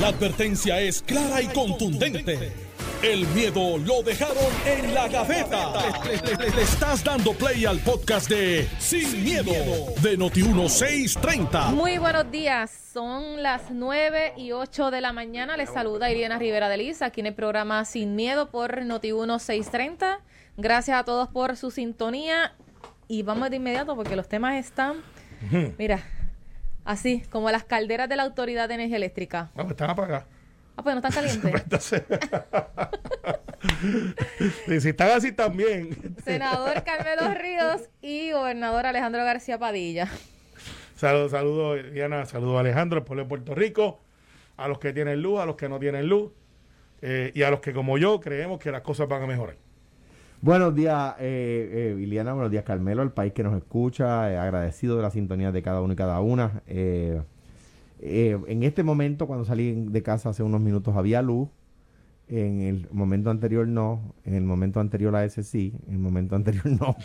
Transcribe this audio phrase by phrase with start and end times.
[0.00, 2.52] La advertencia es clara y contundente.
[3.02, 4.36] El miedo lo dejaron
[4.66, 5.72] en la gaveta.
[6.04, 9.52] Le, le- le- le estás dando play al podcast de Sin, miedo,
[10.02, 11.70] de Noti1630.
[11.72, 15.56] Muy buenos días, son las 9 y 8 de la mañana.
[15.56, 20.20] Les saluda Iriana Rivera de Liza, aquí en el programa Sin Miedo por Noti1 630.
[20.56, 22.54] Gracias a todos por su sintonía
[23.06, 25.02] y vamos de inmediato porque los temas están,
[25.78, 26.02] mira,
[26.84, 29.50] así como las calderas de la Autoridad de Energía Eléctrica.
[29.54, 30.24] No, pues están apagadas.
[30.76, 31.94] Ah, pues no están calientes.
[34.68, 35.96] Y si están así también.
[36.24, 40.08] Senador Carmelo Ríos y gobernador Alejandro García Padilla.
[40.96, 44.00] Saludos, saludos, Diana, saludos Alejandro, al pueblo de Puerto Rico,
[44.56, 46.30] a los que tienen luz, a los que no tienen luz,
[47.02, 49.56] eh, y a los que como yo creemos que las cosas van a mejorar.
[50.44, 54.94] Buenos días, eh, eh, Iliana, buenos días, Carmelo, el país que nos escucha, eh, agradecido
[54.94, 56.60] de la sintonía de cada uno y cada una.
[56.66, 57.18] Eh,
[58.00, 61.48] eh, en este momento, cuando salí de casa hace unos minutos, había luz.
[62.28, 66.36] En el momento anterior no, en el momento anterior a ese sí, en el momento
[66.36, 66.76] anterior no.
[66.78, 67.00] ¿No tú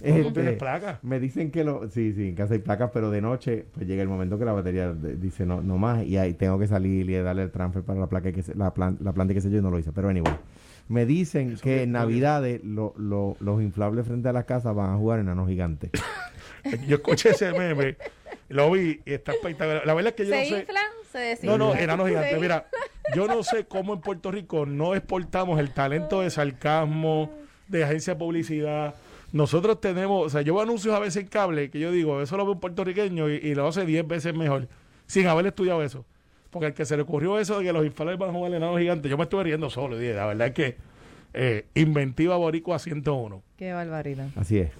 [0.00, 0.98] Este, tienes placa?
[1.02, 4.00] me dicen que lo, sí, sí, en casa hay placas, pero de noche, pues llega
[4.02, 7.08] el momento que la batería de- dice no, no más, y ahí tengo que salir
[7.10, 9.50] y darle el transfer para la placa que se- la, plan- la planta que sé
[9.50, 9.92] yo y no lo hice.
[9.92, 10.34] Pero anyway,
[10.88, 11.92] me dicen Eso que en.
[11.92, 15.90] Navidades lo- lo- los inflables frente a las casas van a jugar enanos gigantes.
[16.86, 17.96] Yo escuché ese meme,
[18.48, 19.86] lo vi y está espectacular.
[19.86, 20.60] La verdad es que yo ¿Se no sé.
[20.60, 20.84] inflan?
[21.12, 21.58] ¿Se desinflan?
[21.58, 22.40] No, no, enanos gigantes.
[22.40, 22.66] Mira,
[23.14, 27.30] yo no sé cómo en Puerto Rico no exportamos el talento de sarcasmo,
[27.68, 28.94] de agencia de publicidad.
[29.32, 32.36] Nosotros tenemos, o sea, yo veo anuncios a veces en cable que yo digo, eso
[32.36, 34.68] lo ve un puertorriqueño y, y lo hace 10 veces mejor,
[35.06, 36.04] sin haber estudiado eso.
[36.50, 38.78] Porque al que se le ocurrió eso de que los inflables van a jugar enanos
[38.78, 39.96] gigantes, yo me estuve riendo solo.
[39.96, 40.76] y dije, la verdad es que
[41.34, 43.42] eh, inventiva boricua 101.
[43.56, 44.28] Qué barbaridad.
[44.36, 44.70] Así es.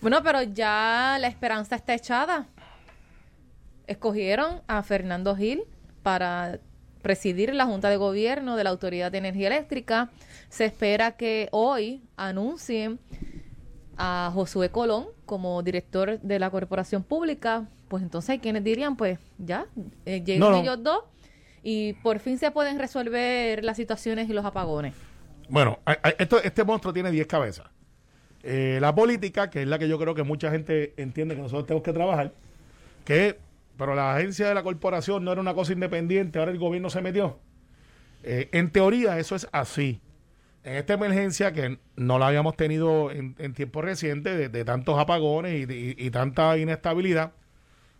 [0.00, 2.46] Bueno, pero ya la esperanza está echada.
[3.86, 5.62] Escogieron a Fernando Gil
[6.02, 6.58] para
[7.02, 10.10] presidir la Junta de Gobierno de la Autoridad de Energía Eléctrica.
[10.48, 12.98] Se espera que hoy anuncien
[13.96, 17.68] a Josué Colón como director de la Corporación Pública.
[17.94, 19.66] Pues entonces hay quienes dirían, pues ya,
[20.04, 20.56] eh, No, no.
[20.60, 21.04] ellos dos
[21.62, 24.94] y por fin se pueden resolver las situaciones y los apagones.
[25.48, 25.78] Bueno,
[26.18, 27.68] esto, este monstruo tiene 10 cabezas.
[28.42, 31.66] Eh, la política, que es la que yo creo que mucha gente entiende que nosotros
[31.68, 32.32] tenemos que trabajar,
[33.04, 33.38] que,
[33.78, 37.00] pero la agencia de la corporación no era una cosa independiente, ahora el gobierno se
[37.00, 37.38] metió.
[38.24, 40.00] Eh, en teoría eso es así.
[40.64, 44.98] En esta emergencia que no la habíamos tenido en, en tiempo reciente, de, de tantos
[44.98, 47.34] apagones y, de- y- y tanta inestabilidad,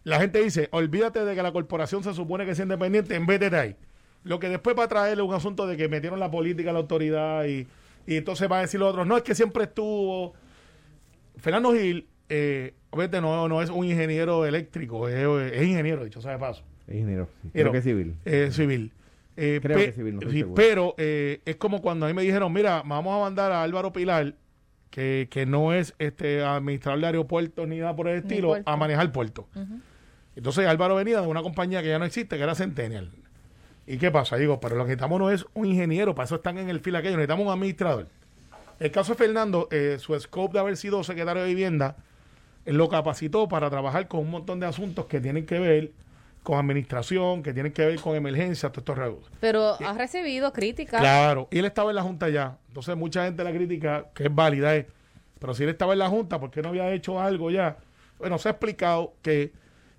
[0.04, 3.40] la gente dice, olvídate de que la corporación se supone que es independiente, en vez
[3.40, 3.76] de ahí.
[4.22, 6.72] Lo que después va a traer es un asunto de que metieron la política a
[6.72, 7.66] la autoridad y,
[8.06, 10.34] y entonces va a decir los otros, no, es que siempre estuvo.
[11.36, 16.32] Fernando Gil, eh, obviamente no, no es un ingeniero eléctrico, es, es ingeniero, dicho sea
[16.32, 16.62] de paso.
[16.86, 17.28] Es ingeniero.
[17.42, 17.50] sí.
[17.52, 18.14] Pero, Creo que es civil.
[18.24, 18.92] eh, civil.
[19.36, 20.54] Eh, Creo pe- que civil, no sí, seguro.
[20.54, 23.92] pero eh, es como cuando a mí me dijeron, mira, vamos a mandar a Álvaro
[23.92, 24.34] Pilar,
[24.90, 29.10] que, que no es este administrador de aeropuertos ni nada por el estilo, a manejar
[29.10, 29.48] puerto.
[30.36, 33.10] Entonces Álvaro venía de una compañía que ya no existe, que era Centennial.
[33.86, 34.36] ¿Y qué pasa?
[34.36, 37.00] Digo, pero lo que necesitamos no es un ingeniero, para eso están en el fila
[37.00, 38.08] aquello, necesitamos un administrador.
[38.80, 41.96] El caso de Fernando, eh, su scope de haber sido secretario de vivienda,
[42.64, 45.92] él lo capacitó para trabajar con un montón de asuntos que tienen que ver
[46.42, 49.30] con administración, que tienen que ver con emergencias, todos estos regalos.
[49.40, 51.00] Pero ha recibido críticas.
[51.00, 52.58] Claro, y él estaba en la Junta ya.
[52.68, 54.86] Entonces mucha gente la crítica, que es válida, es,
[55.38, 57.76] pero si él estaba en la Junta, ¿por qué no había hecho algo ya?
[58.18, 59.52] Bueno, se ha explicado que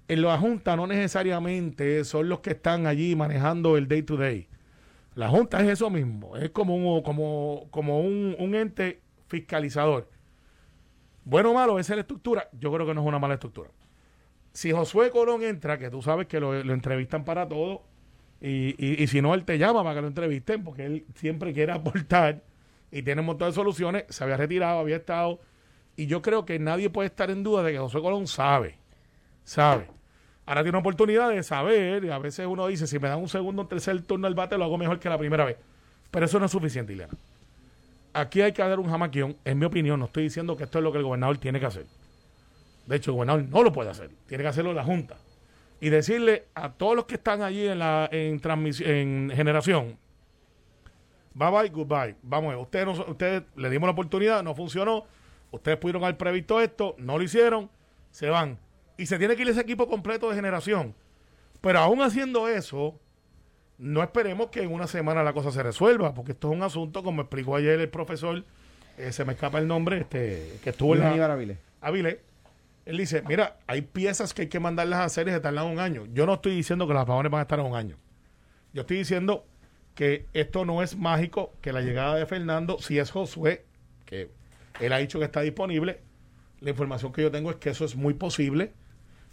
[0.07, 4.47] en la Junta no necesariamente son los que están allí manejando el day to day.
[5.15, 10.09] La Junta es eso mismo, es como un, como, como un, un ente fiscalizador.
[11.23, 12.49] Bueno o malo, esa es la estructura.
[12.53, 13.69] Yo creo que no es una mala estructura.
[14.53, 17.83] Si Josué Colón entra, que tú sabes que lo, entrevistan para todo,
[18.41, 21.53] y, y, y si no, él te llama para que lo entrevisten, porque él siempre
[21.53, 22.43] quiere aportar
[22.91, 24.05] y tiene un montón de soluciones.
[24.09, 25.41] Se había retirado, había estado.
[25.95, 28.77] Y yo creo que nadie puede estar en duda de que José Colón sabe.
[29.43, 29.89] Sabe.
[30.45, 32.03] Ahora tiene una oportunidad de saber.
[32.05, 34.57] Y a veces uno dice: si me dan un segundo o tercer turno al bate,
[34.57, 35.57] lo hago mejor que la primera vez.
[36.11, 37.13] Pero eso no es suficiente, Ileana.
[38.13, 39.35] Aquí hay que dar un jamaquión.
[39.43, 41.65] En mi opinión, no estoy diciendo que esto es lo que el gobernador tiene que
[41.65, 41.85] hacer.
[42.85, 44.09] De hecho, el gobernador no lo puede hacer.
[44.27, 45.17] Tiene que hacerlo la Junta.
[45.81, 48.39] Y decirle a todos los que están allí en la en
[48.85, 49.97] en generación,
[51.33, 52.15] bye bye, goodbye.
[52.23, 55.03] Vamos, ustedes, no- ustedes le dimos la oportunidad, no funcionó.
[55.51, 57.69] Ustedes pudieron haber previsto esto, no lo hicieron,
[58.11, 58.57] se van.
[58.97, 60.95] Y se tiene que ir ese equipo completo de generación.
[61.61, 62.99] Pero aún haciendo eso,
[63.77, 67.03] no esperemos que en una semana la cosa se resuelva, porque esto es un asunto,
[67.03, 68.43] como explicó ayer el profesor,
[68.97, 71.57] eh, se me escapa el nombre, este que estuvo en la, Avilés.
[71.81, 72.17] Avilés,
[72.85, 75.79] él dice, mira, hay piezas que hay que mandarlas a hacer y se tardan un
[75.79, 76.05] año.
[76.13, 77.97] Yo no estoy diciendo que los apagones van a estar en un año.
[78.73, 79.45] Yo estoy diciendo
[79.95, 83.65] que esto no es mágico, que la llegada de Fernando, si es Josué,
[84.05, 84.29] que
[84.79, 86.01] él ha dicho que está disponible,
[86.59, 88.73] la información que yo tengo es que eso es muy posible,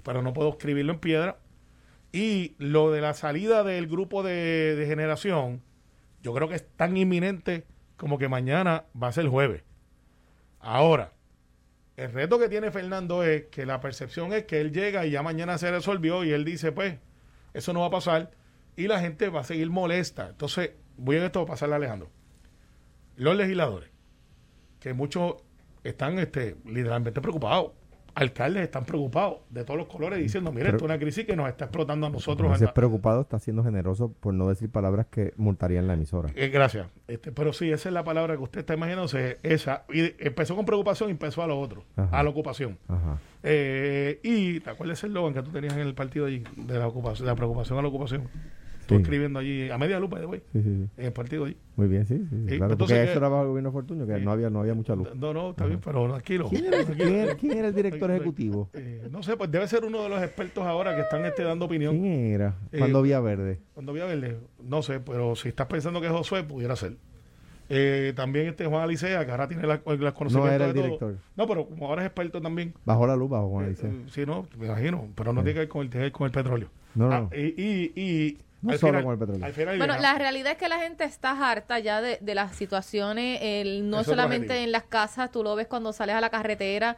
[0.03, 1.39] pero no puedo escribirlo en piedra.
[2.13, 5.63] Y lo de la salida del grupo de, generación,
[6.23, 7.65] yo creo que es tan inminente
[7.97, 9.63] como que mañana va a ser jueves.
[10.61, 11.13] Ahora,
[11.97, 15.23] el reto que tiene Fernando es que la percepción es que él llega y ya
[15.23, 16.99] mañana se resolvió y él dice, pues,
[17.55, 18.31] eso no va a pasar
[18.77, 20.29] y la gente va a seguir molesta.
[20.31, 22.11] Entonces, voy a esto a pasarle a Alejandro.
[23.17, 23.91] Los legisladores,
[24.81, 25.37] que muchos
[25.85, 27.73] están este, literalmente preocupados.
[28.15, 31.49] Alcaldes están preocupados de todos los colores diciendo, mira, esto es una crisis que nos
[31.49, 32.49] está explotando a nosotros.
[32.49, 32.65] No acá".
[32.67, 36.31] es preocupado, está siendo generoso por no decir palabras que multarían la emisora.
[36.35, 36.87] Eh, gracias.
[37.09, 39.85] Este, pero sí, esa es la palabra que usted está imaginándose, esa.
[39.93, 42.19] Y empezó con preocupación y empezó a lo otro, Ajá.
[42.19, 42.79] a la ocupación.
[42.89, 43.19] Ajá.
[43.43, 46.45] Eh, y ¿te acuerdas el logan que tú tenías en el partido allí?
[46.57, 48.29] De la ocupación, de la preocupación a la ocupación.
[48.89, 48.95] Sí.
[48.97, 50.89] escribiendo allí, a media lupa, de güey, Sí, sí, sí.
[50.97, 51.57] en el partido allí.
[51.77, 52.73] Muy bien, sí, claro.
[52.73, 54.95] entonces, porque eso eh, era bajo el gobierno Fortunio, que no había, no había mucha
[54.95, 55.09] luz.
[55.15, 56.47] No, no, está bien, pero tranquilo.
[56.51, 56.97] ¿Quién era, tranquilo.
[57.09, 58.69] quién era- quién era el director ejecutivo?
[58.75, 61.65] Eh, no sé, pues debe ser uno de los expertos ahora que están este, dando
[61.67, 61.99] opinión.
[61.99, 62.57] ¿Quién era?
[62.73, 63.61] Eh, Cuando Vía Verde.
[63.75, 66.97] Cuando voy a verle, no sé, pero si estás pensando que es Josué, pudiera ser.
[67.75, 70.83] Eh, también este Juan Alicea, que ahora tiene la- las conocimientos No era el de
[70.83, 71.17] director.
[71.37, 72.75] No, pero como ahora es experto también.
[72.85, 73.89] Bajo la luz, bajo Juan Alicia.
[73.89, 76.69] eh, sí, no, me imagino, pero no tiene que ver con el, con el petróleo.
[76.95, 77.31] No, no, Ah, no.
[77.35, 79.45] y, y, y No al solo final- con el petróleo.
[79.45, 82.55] al final, Bueno, la realidad es que la gente está harta ya de, de las
[82.57, 86.31] situaciones, el, no Es solamente en las casas, tú lo ves cuando sales a la
[86.31, 86.97] carretera,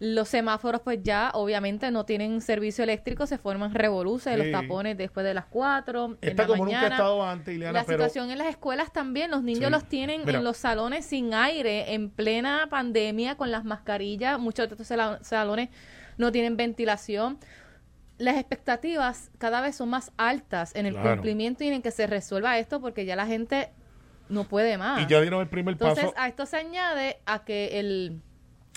[0.00, 4.52] los semáforos pues ya obviamente no tienen servicio eléctrico, se forman revoluces, los Sí.
[4.52, 7.84] tapones después de las 4, en Está la como nunca ha estado antes, Ileana, La
[7.86, 9.70] pero situación en las escuelas también, los niños Sí.
[9.70, 10.38] los tienen Mira.
[10.38, 14.88] en los salones sin aire, en plena pandemia, con las mascarillas, muchos de estos
[15.22, 15.68] salones
[16.18, 17.38] no tienen ventilación.
[18.18, 21.10] Las expectativas cada vez son más altas en el Claro.
[21.16, 23.70] cumplimiento y en que se resuelva esto porque ya la gente
[24.28, 25.02] no puede más.
[25.02, 26.14] y ya dieron el primer Entonces, paso.
[26.16, 28.20] a esto se añade a que el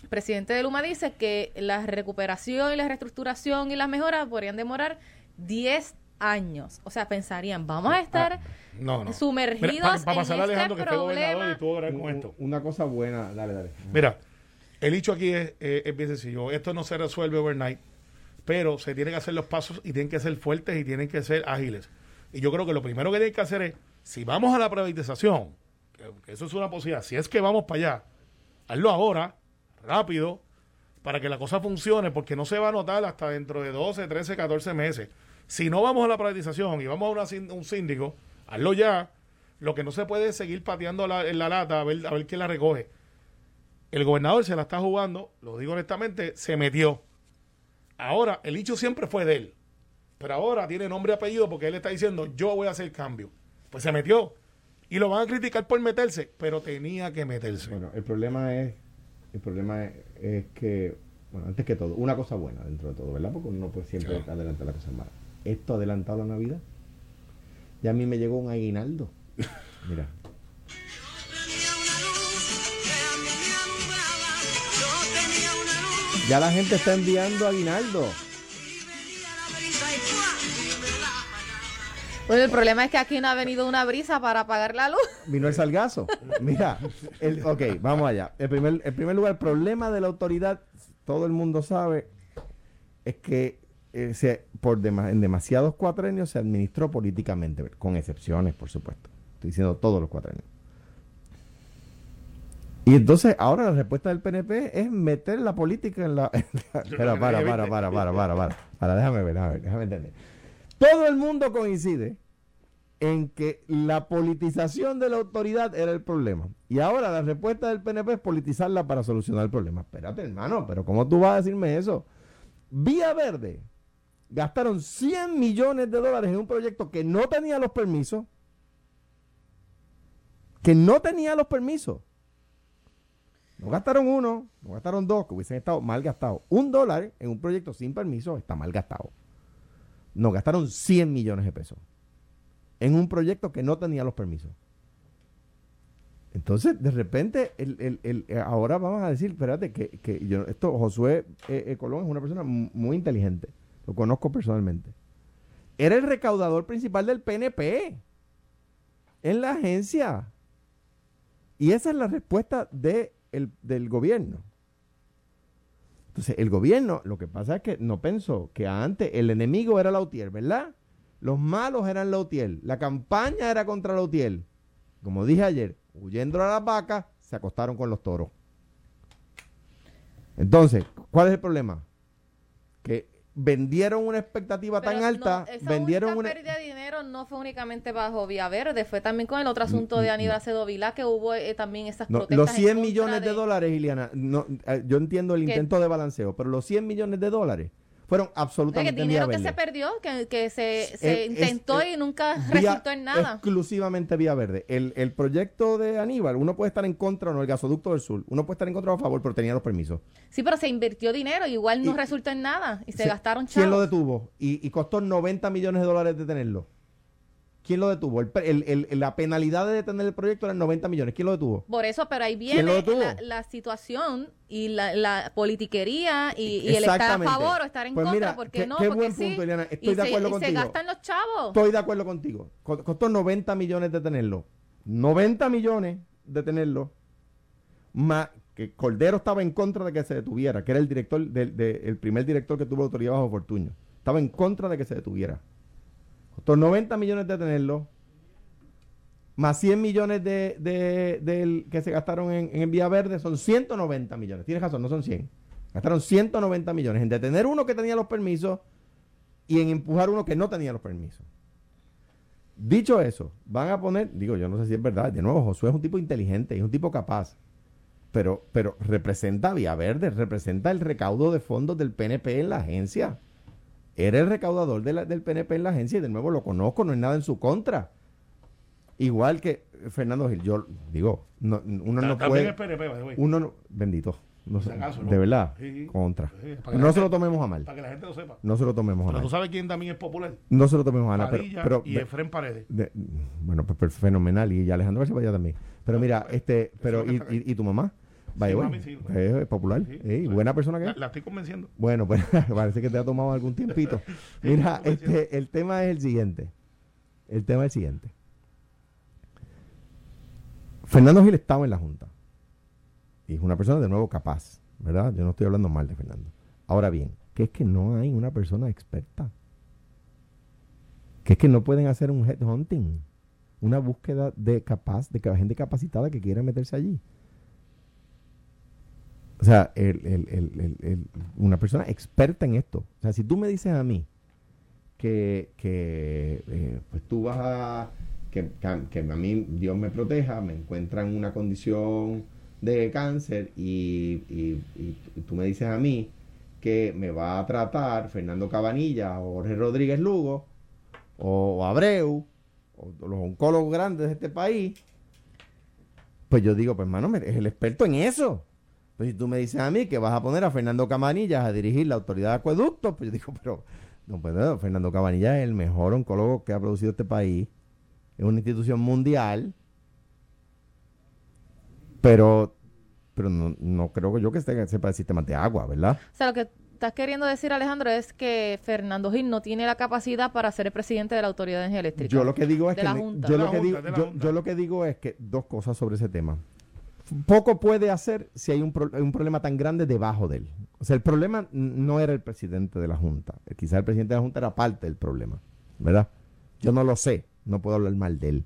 [0.10, 5.00] presidente de Luma dice que la recuperación y la reestructuración y las mejoras podrían demorar
[5.38, 6.82] 10 años.
[6.84, 8.40] O sea, pensarían, vamos a estar
[8.80, 9.14] No, no.
[9.14, 11.46] sumergidos Mira, pa- pa en pasarle a este Alejandro, que problema.
[11.46, 12.36] y ver con esto.
[12.40, 13.72] Una cosa buena, dale, dale.
[13.94, 14.18] Mira,
[14.82, 16.52] el hecho aquí es, eh, es bien sencillo.
[16.52, 17.80] Esto no se resuelve overnight,
[18.48, 21.22] pero se tienen que hacer los pasos y tienen que ser fuertes y tienen que
[21.22, 21.90] ser ágiles.
[22.32, 23.74] Y yo creo que lo primero que tienen que hacer es,
[24.04, 25.54] si vamos a la privatización,
[25.92, 28.04] que, eso es una posibilidad, si es que vamos para allá,
[28.70, 29.36] hazlo ahora,
[29.84, 30.40] rápido,
[31.04, 34.08] para que la cosa funcione, porque no se va a notar hasta dentro de 12,
[34.08, 35.10] 13, 14 meses.
[35.46, 38.16] Si no vamos a la privatización y vamos a un síndico,
[38.48, 39.12] hazlo ya.
[39.60, 42.12] Lo que no se puede es seguir pateando la, en la lata a ver, a
[42.12, 42.88] ver quién la recoge.
[43.92, 47.02] El gobernador se la está jugando, lo digo honestamente, se metió.
[47.98, 49.54] Ahora, el hecho siempre fue de él.
[50.18, 53.30] Pero ahora tiene nombre y apellido porque él está diciendo, yo voy a hacer cambio.
[53.70, 54.34] Pues se metió.
[54.90, 57.70] Y lo van a criticar por meterse, pero tenía que meterse.
[57.70, 58.74] Bueno, el problema es,
[59.34, 60.96] el problema es, es que,
[61.32, 63.32] bueno, antes que todo, una cosa buena dentro de todo, ¿verdad?
[63.34, 64.32] Porque uno no puede siempre Claro.
[64.32, 65.12] adelantar las cosas malas.
[65.44, 66.60] Esto ha adelantado la Navidad.
[67.84, 69.10] Ya a mí me llegó un aguinaldo.
[69.90, 70.08] Mira,
[76.28, 78.02] ya la gente está enviando aguinaldo.
[78.02, 78.08] la
[81.08, 82.28] apagaba.
[82.28, 85.00] Bueno, el problema es que aquí no ha venido una brisa para apagar la luz.
[85.28, 86.08] Vino el salgazo.
[86.42, 86.80] Mira,
[87.20, 88.34] el, ok, vamos allá.
[88.38, 90.62] El primer, el primer lugar, el problema de la autoridad,
[91.06, 92.10] todo el mundo sabe,
[93.06, 93.60] es que
[93.94, 99.10] eh, se, por dema- en demasiados cuatrenios se administró políticamente, con excepciones, por supuesto.
[99.36, 100.44] Estoy diciendo todos los cuatrenios.
[102.88, 106.28] Y entonces ahora la respuesta del PNP es meter la política en la...
[106.34, 110.14] Espera, para, para, para, para, para, para, para, déjame ver, déjame ver, déjame entender.
[110.78, 112.16] Todo el mundo coincide
[113.02, 116.48] en que la politización de la autoridad era el problema.
[116.70, 119.82] Y ahora la respuesta del PNP es politizarla para solucionar el problema.
[119.82, 122.06] Espérate, hermano, pero ¿cómo tú vas a decirme eso?
[122.70, 123.62] Vía Verde
[124.30, 128.24] gastaron 100 millones de dólares en un proyecto que no tenía los permisos.
[130.62, 132.07] Que no tenía los permisos.
[133.58, 136.42] No gastaron uno, no gastaron dos, que hubiesen estado mal gastados.
[136.50, 139.10] Un dólar en un proyecto sin permiso está mal gastado.
[140.14, 141.78] No, gastaron 100 millones de pesos
[142.80, 144.52] en un proyecto que no tenía los permisos.
[146.34, 150.44] Entonces, de repente, el, el- el- eh, ahora vamos a decir, espérate, que, que yo,
[150.44, 153.50] esto, Josué eh, eh, Colón es una persona mu- muy inteligente,
[153.88, 154.92] lo conozco personalmente.
[155.80, 157.98] Era el recaudador principal del PNP
[159.24, 160.32] en la agencia.
[161.58, 164.44] Y esa es la respuesta de el- del gobierno.
[166.10, 169.92] Entonces, el gobierno, lo que pasa es que no pensó que antes el enemigo era
[169.92, 170.76] Lautier, ¿verdad?
[171.20, 172.60] Los malos eran Lautiel.
[172.64, 174.46] La campaña era contra Lautiel.
[175.04, 178.30] Como dije ayer, huyendo a las vacas, se acostaron con los toros.
[180.38, 181.84] Entonces, ¿cuál es el problema?
[182.84, 183.08] Que
[183.40, 186.34] vendieron una expectativa tan no, alta, esa vendieron una...
[186.34, 190.02] pérdida de dinero no fue únicamente bajo Vía Verde, fue también con el otro asunto
[190.02, 192.38] de Aníbal Acevedo Vilá, que hubo eh, también esas No, protestas.
[192.38, 195.80] los en 100 contra millones de, dólares, Iliana, no, eh, yo entiendo el Que- intento
[195.80, 197.72] de balanceo, pero los 100 millones de dólares
[198.08, 201.94] fueron que absolutamente en vía dinero que se perdió, que, que se, se intentó es
[201.94, 203.34] y nunca resultó en nada.
[203.34, 204.66] Exclusivamente vía verde.
[204.70, 208.00] El, el proyecto de Aníbal, uno puede estar en contra o no, el gasoducto del
[208.00, 210.00] sur, uno puede estar en contra o a favor, pero tenía los permisos.
[210.30, 213.10] Sí, pero se invirtió dinero y igual no Y- resultó en nada y se Se-
[213.10, 213.86] gastaron ¿Quién lo chavos.
[213.92, 214.32] detuvo?
[214.40, 216.68] Y, y costó 90 millones de dólares detenerlo.
[217.68, 218.22] ¿Quién lo detuvo?
[218.22, 221.14] El pre- el- el- la penalidad de detener el proyecto eran 90 millones.
[221.14, 221.66] ¿Quién lo detuvo?
[221.66, 226.60] Por eso, pero ahí ¿Quién lo viene la, la situación y la, la politiquería y,
[226.60, 228.28] y el estar a favor o estar en Pues contra.
[228.28, 228.78] mira, ¿Por qué, no?
[228.78, 229.26] qué Porque buen sí.
[229.26, 229.64] punto, Eliana.
[229.64, 230.62] Estoy y de se, acuerdo y se contigo.
[230.62, 231.48] gastan los chavos.
[231.48, 232.50] Estoy de acuerdo contigo.
[232.64, 234.46] Co- Costó 90 millones detenerlo.
[234.86, 236.94] 90 millones detenerlo.
[237.94, 241.56] Más que Cordero estaba en contra de que se detuviera, que era el director del
[241.58, 243.72] de- el primer director que tuvo autoridad bajo Fortuño.
[243.98, 245.42] Estaba en contra de que se detuviera.
[246.48, 247.90] Costó 90 millones detenerlo.
[249.36, 254.46] Más 100 millones de, de- que se gastaron en, en Vía Verde son 190 millones.
[254.46, 255.30] Tienes razón, no son 100.
[255.74, 258.60] Gastaron 190 millones en detener uno que tenía los permisos
[259.46, 261.26] y en empujar uno que no tenía los permisos.
[262.56, 265.68] Dicho eso, van a poner, digo, yo no sé si es verdad, de nuevo, Josué
[265.70, 267.36] es un tipo inteligente es un tipo capaz,
[268.14, 273.20] pero, pero representa Vía Verde, representa el recaudo de fondos del PNP en la agencia.
[273.98, 276.84] Era el recaudador de la- del PNP en la agencia y de nuevo lo conozco,
[276.86, 277.92] no es nada en su contra.
[279.00, 282.50] Igual que Fernando Gil, yo digo, no, uno no También puede...
[282.50, 283.14] es PNP.
[283.18, 284.16] Uno no, bendito,
[284.48, 285.10] no acaso, ¿no?
[285.12, 286.32] de verdad, Sí, contra.
[286.42, 288.38] Sí, No se lo tomemos a mal, Para que la gente lo sepa.
[288.42, 289.32] no se lo tomemos a Pero tú mal.
[289.32, 290.34] sabes quién también es popular.
[290.50, 292.66] No se lo tomemos a mal, pero, Padilla pero y Efren Paredes.
[292.70, 292.92] de-
[293.42, 294.52] bueno, pues, pues, fenomenal.
[294.52, 295.56] Y Alejandro García Padilla también.
[295.86, 297.94] Pero mira, este, pero, ¿y, y, y tu mamá?
[298.38, 299.84] Vaya, bueno, sí, es popular.
[299.88, 300.98] Sí, Ey, buena persona que La, es.
[300.98, 301.70] la estoy convenciendo.
[301.78, 304.00] Bueno, pues parece que te ha tomado algún tiempito.
[304.44, 306.52] Mira, este, el tema es el siguiente.
[307.28, 308.12] El tema es el siguiente.
[310.86, 312.08] Fernando Gil estaba en la Junta.
[313.28, 315.14] Y es una persona de nuevo capaz, ¿verdad?
[315.16, 316.32] Yo no estoy hablando mal de Fernando.
[316.68, 319.32] Ahora bien, que es que no hay una persona experta.
[321.24, 323.02] Que es que no pueden hacer un headhunting.
[323.60, 327.02] Una búsqueda de capaz, de gente capacitada que quiera meterse allí.
[329.40, 331.06] O sea, el-
[331.38, 332.80] una persona experta en esto.
[332.80, 334.06] O sea, si tú me dices a mí
[334.98, 337.92] que, que eh, pues tú vas a
[338.32, 342.24] que, a mí Dios me proteja, me encuentra en una condición
[342.62, 344.62] de cáncer y, y-
[345.16, 346.10] y tú me dices a mí
[346.62, 350.46] que me va a tratar Fernando Cabanilla o Jorge Rodríguez Lugo
[351.18, 352.26] o, Abreu
[352.76, 354.74] o los oncólogos grandes de este país,
[356.30, 358.44] pues yo digo, pues hermano, es el experto en eso.
[358.98, 361.54] Pues si tú me dices a mí que vas a poner a Fernando Cabanillas a
[361.54, 363.64] dirigir la autoridad de acueductos, pues yo digo, pero
[364.08, 367.48] no puedo, Fernando Cabanillas es el mejor oncólogo que ha producido este país.
[368.18, 369.54] Es una institución mundial.
[372.02, 372.56] Pero,
[373.14, 376.00] pero no, no creo yo que esté- sepa el sistema de agua, ¿verdad?
[376.14, 379.76] O sea, lo que estás queriendo decir, Alejandro, es que Fernando Gil no tiene la
[379.76, 382.10] capacidad para ser el presidente de la Autoridad de Energía Eléctrica.
[382.12, 382.88] Yo lo que digo es que que
[384.20, 386.38] yo lo que digo es que dos cosas sobre ese tema.
[387.26, 390.50] Poco puede hacer si hay un, un problema tan grande debajo de él.
[390.80, 393.36] O sea, el problema no era el presidente de la Junta.
[393.56, 395.40] Quizás el presidente de la Junta era parte del problema,
[395.80, 396.10] ¿verdad?
[396.60, 398.46] Yo no lo sé, no puedo hablar mal de él.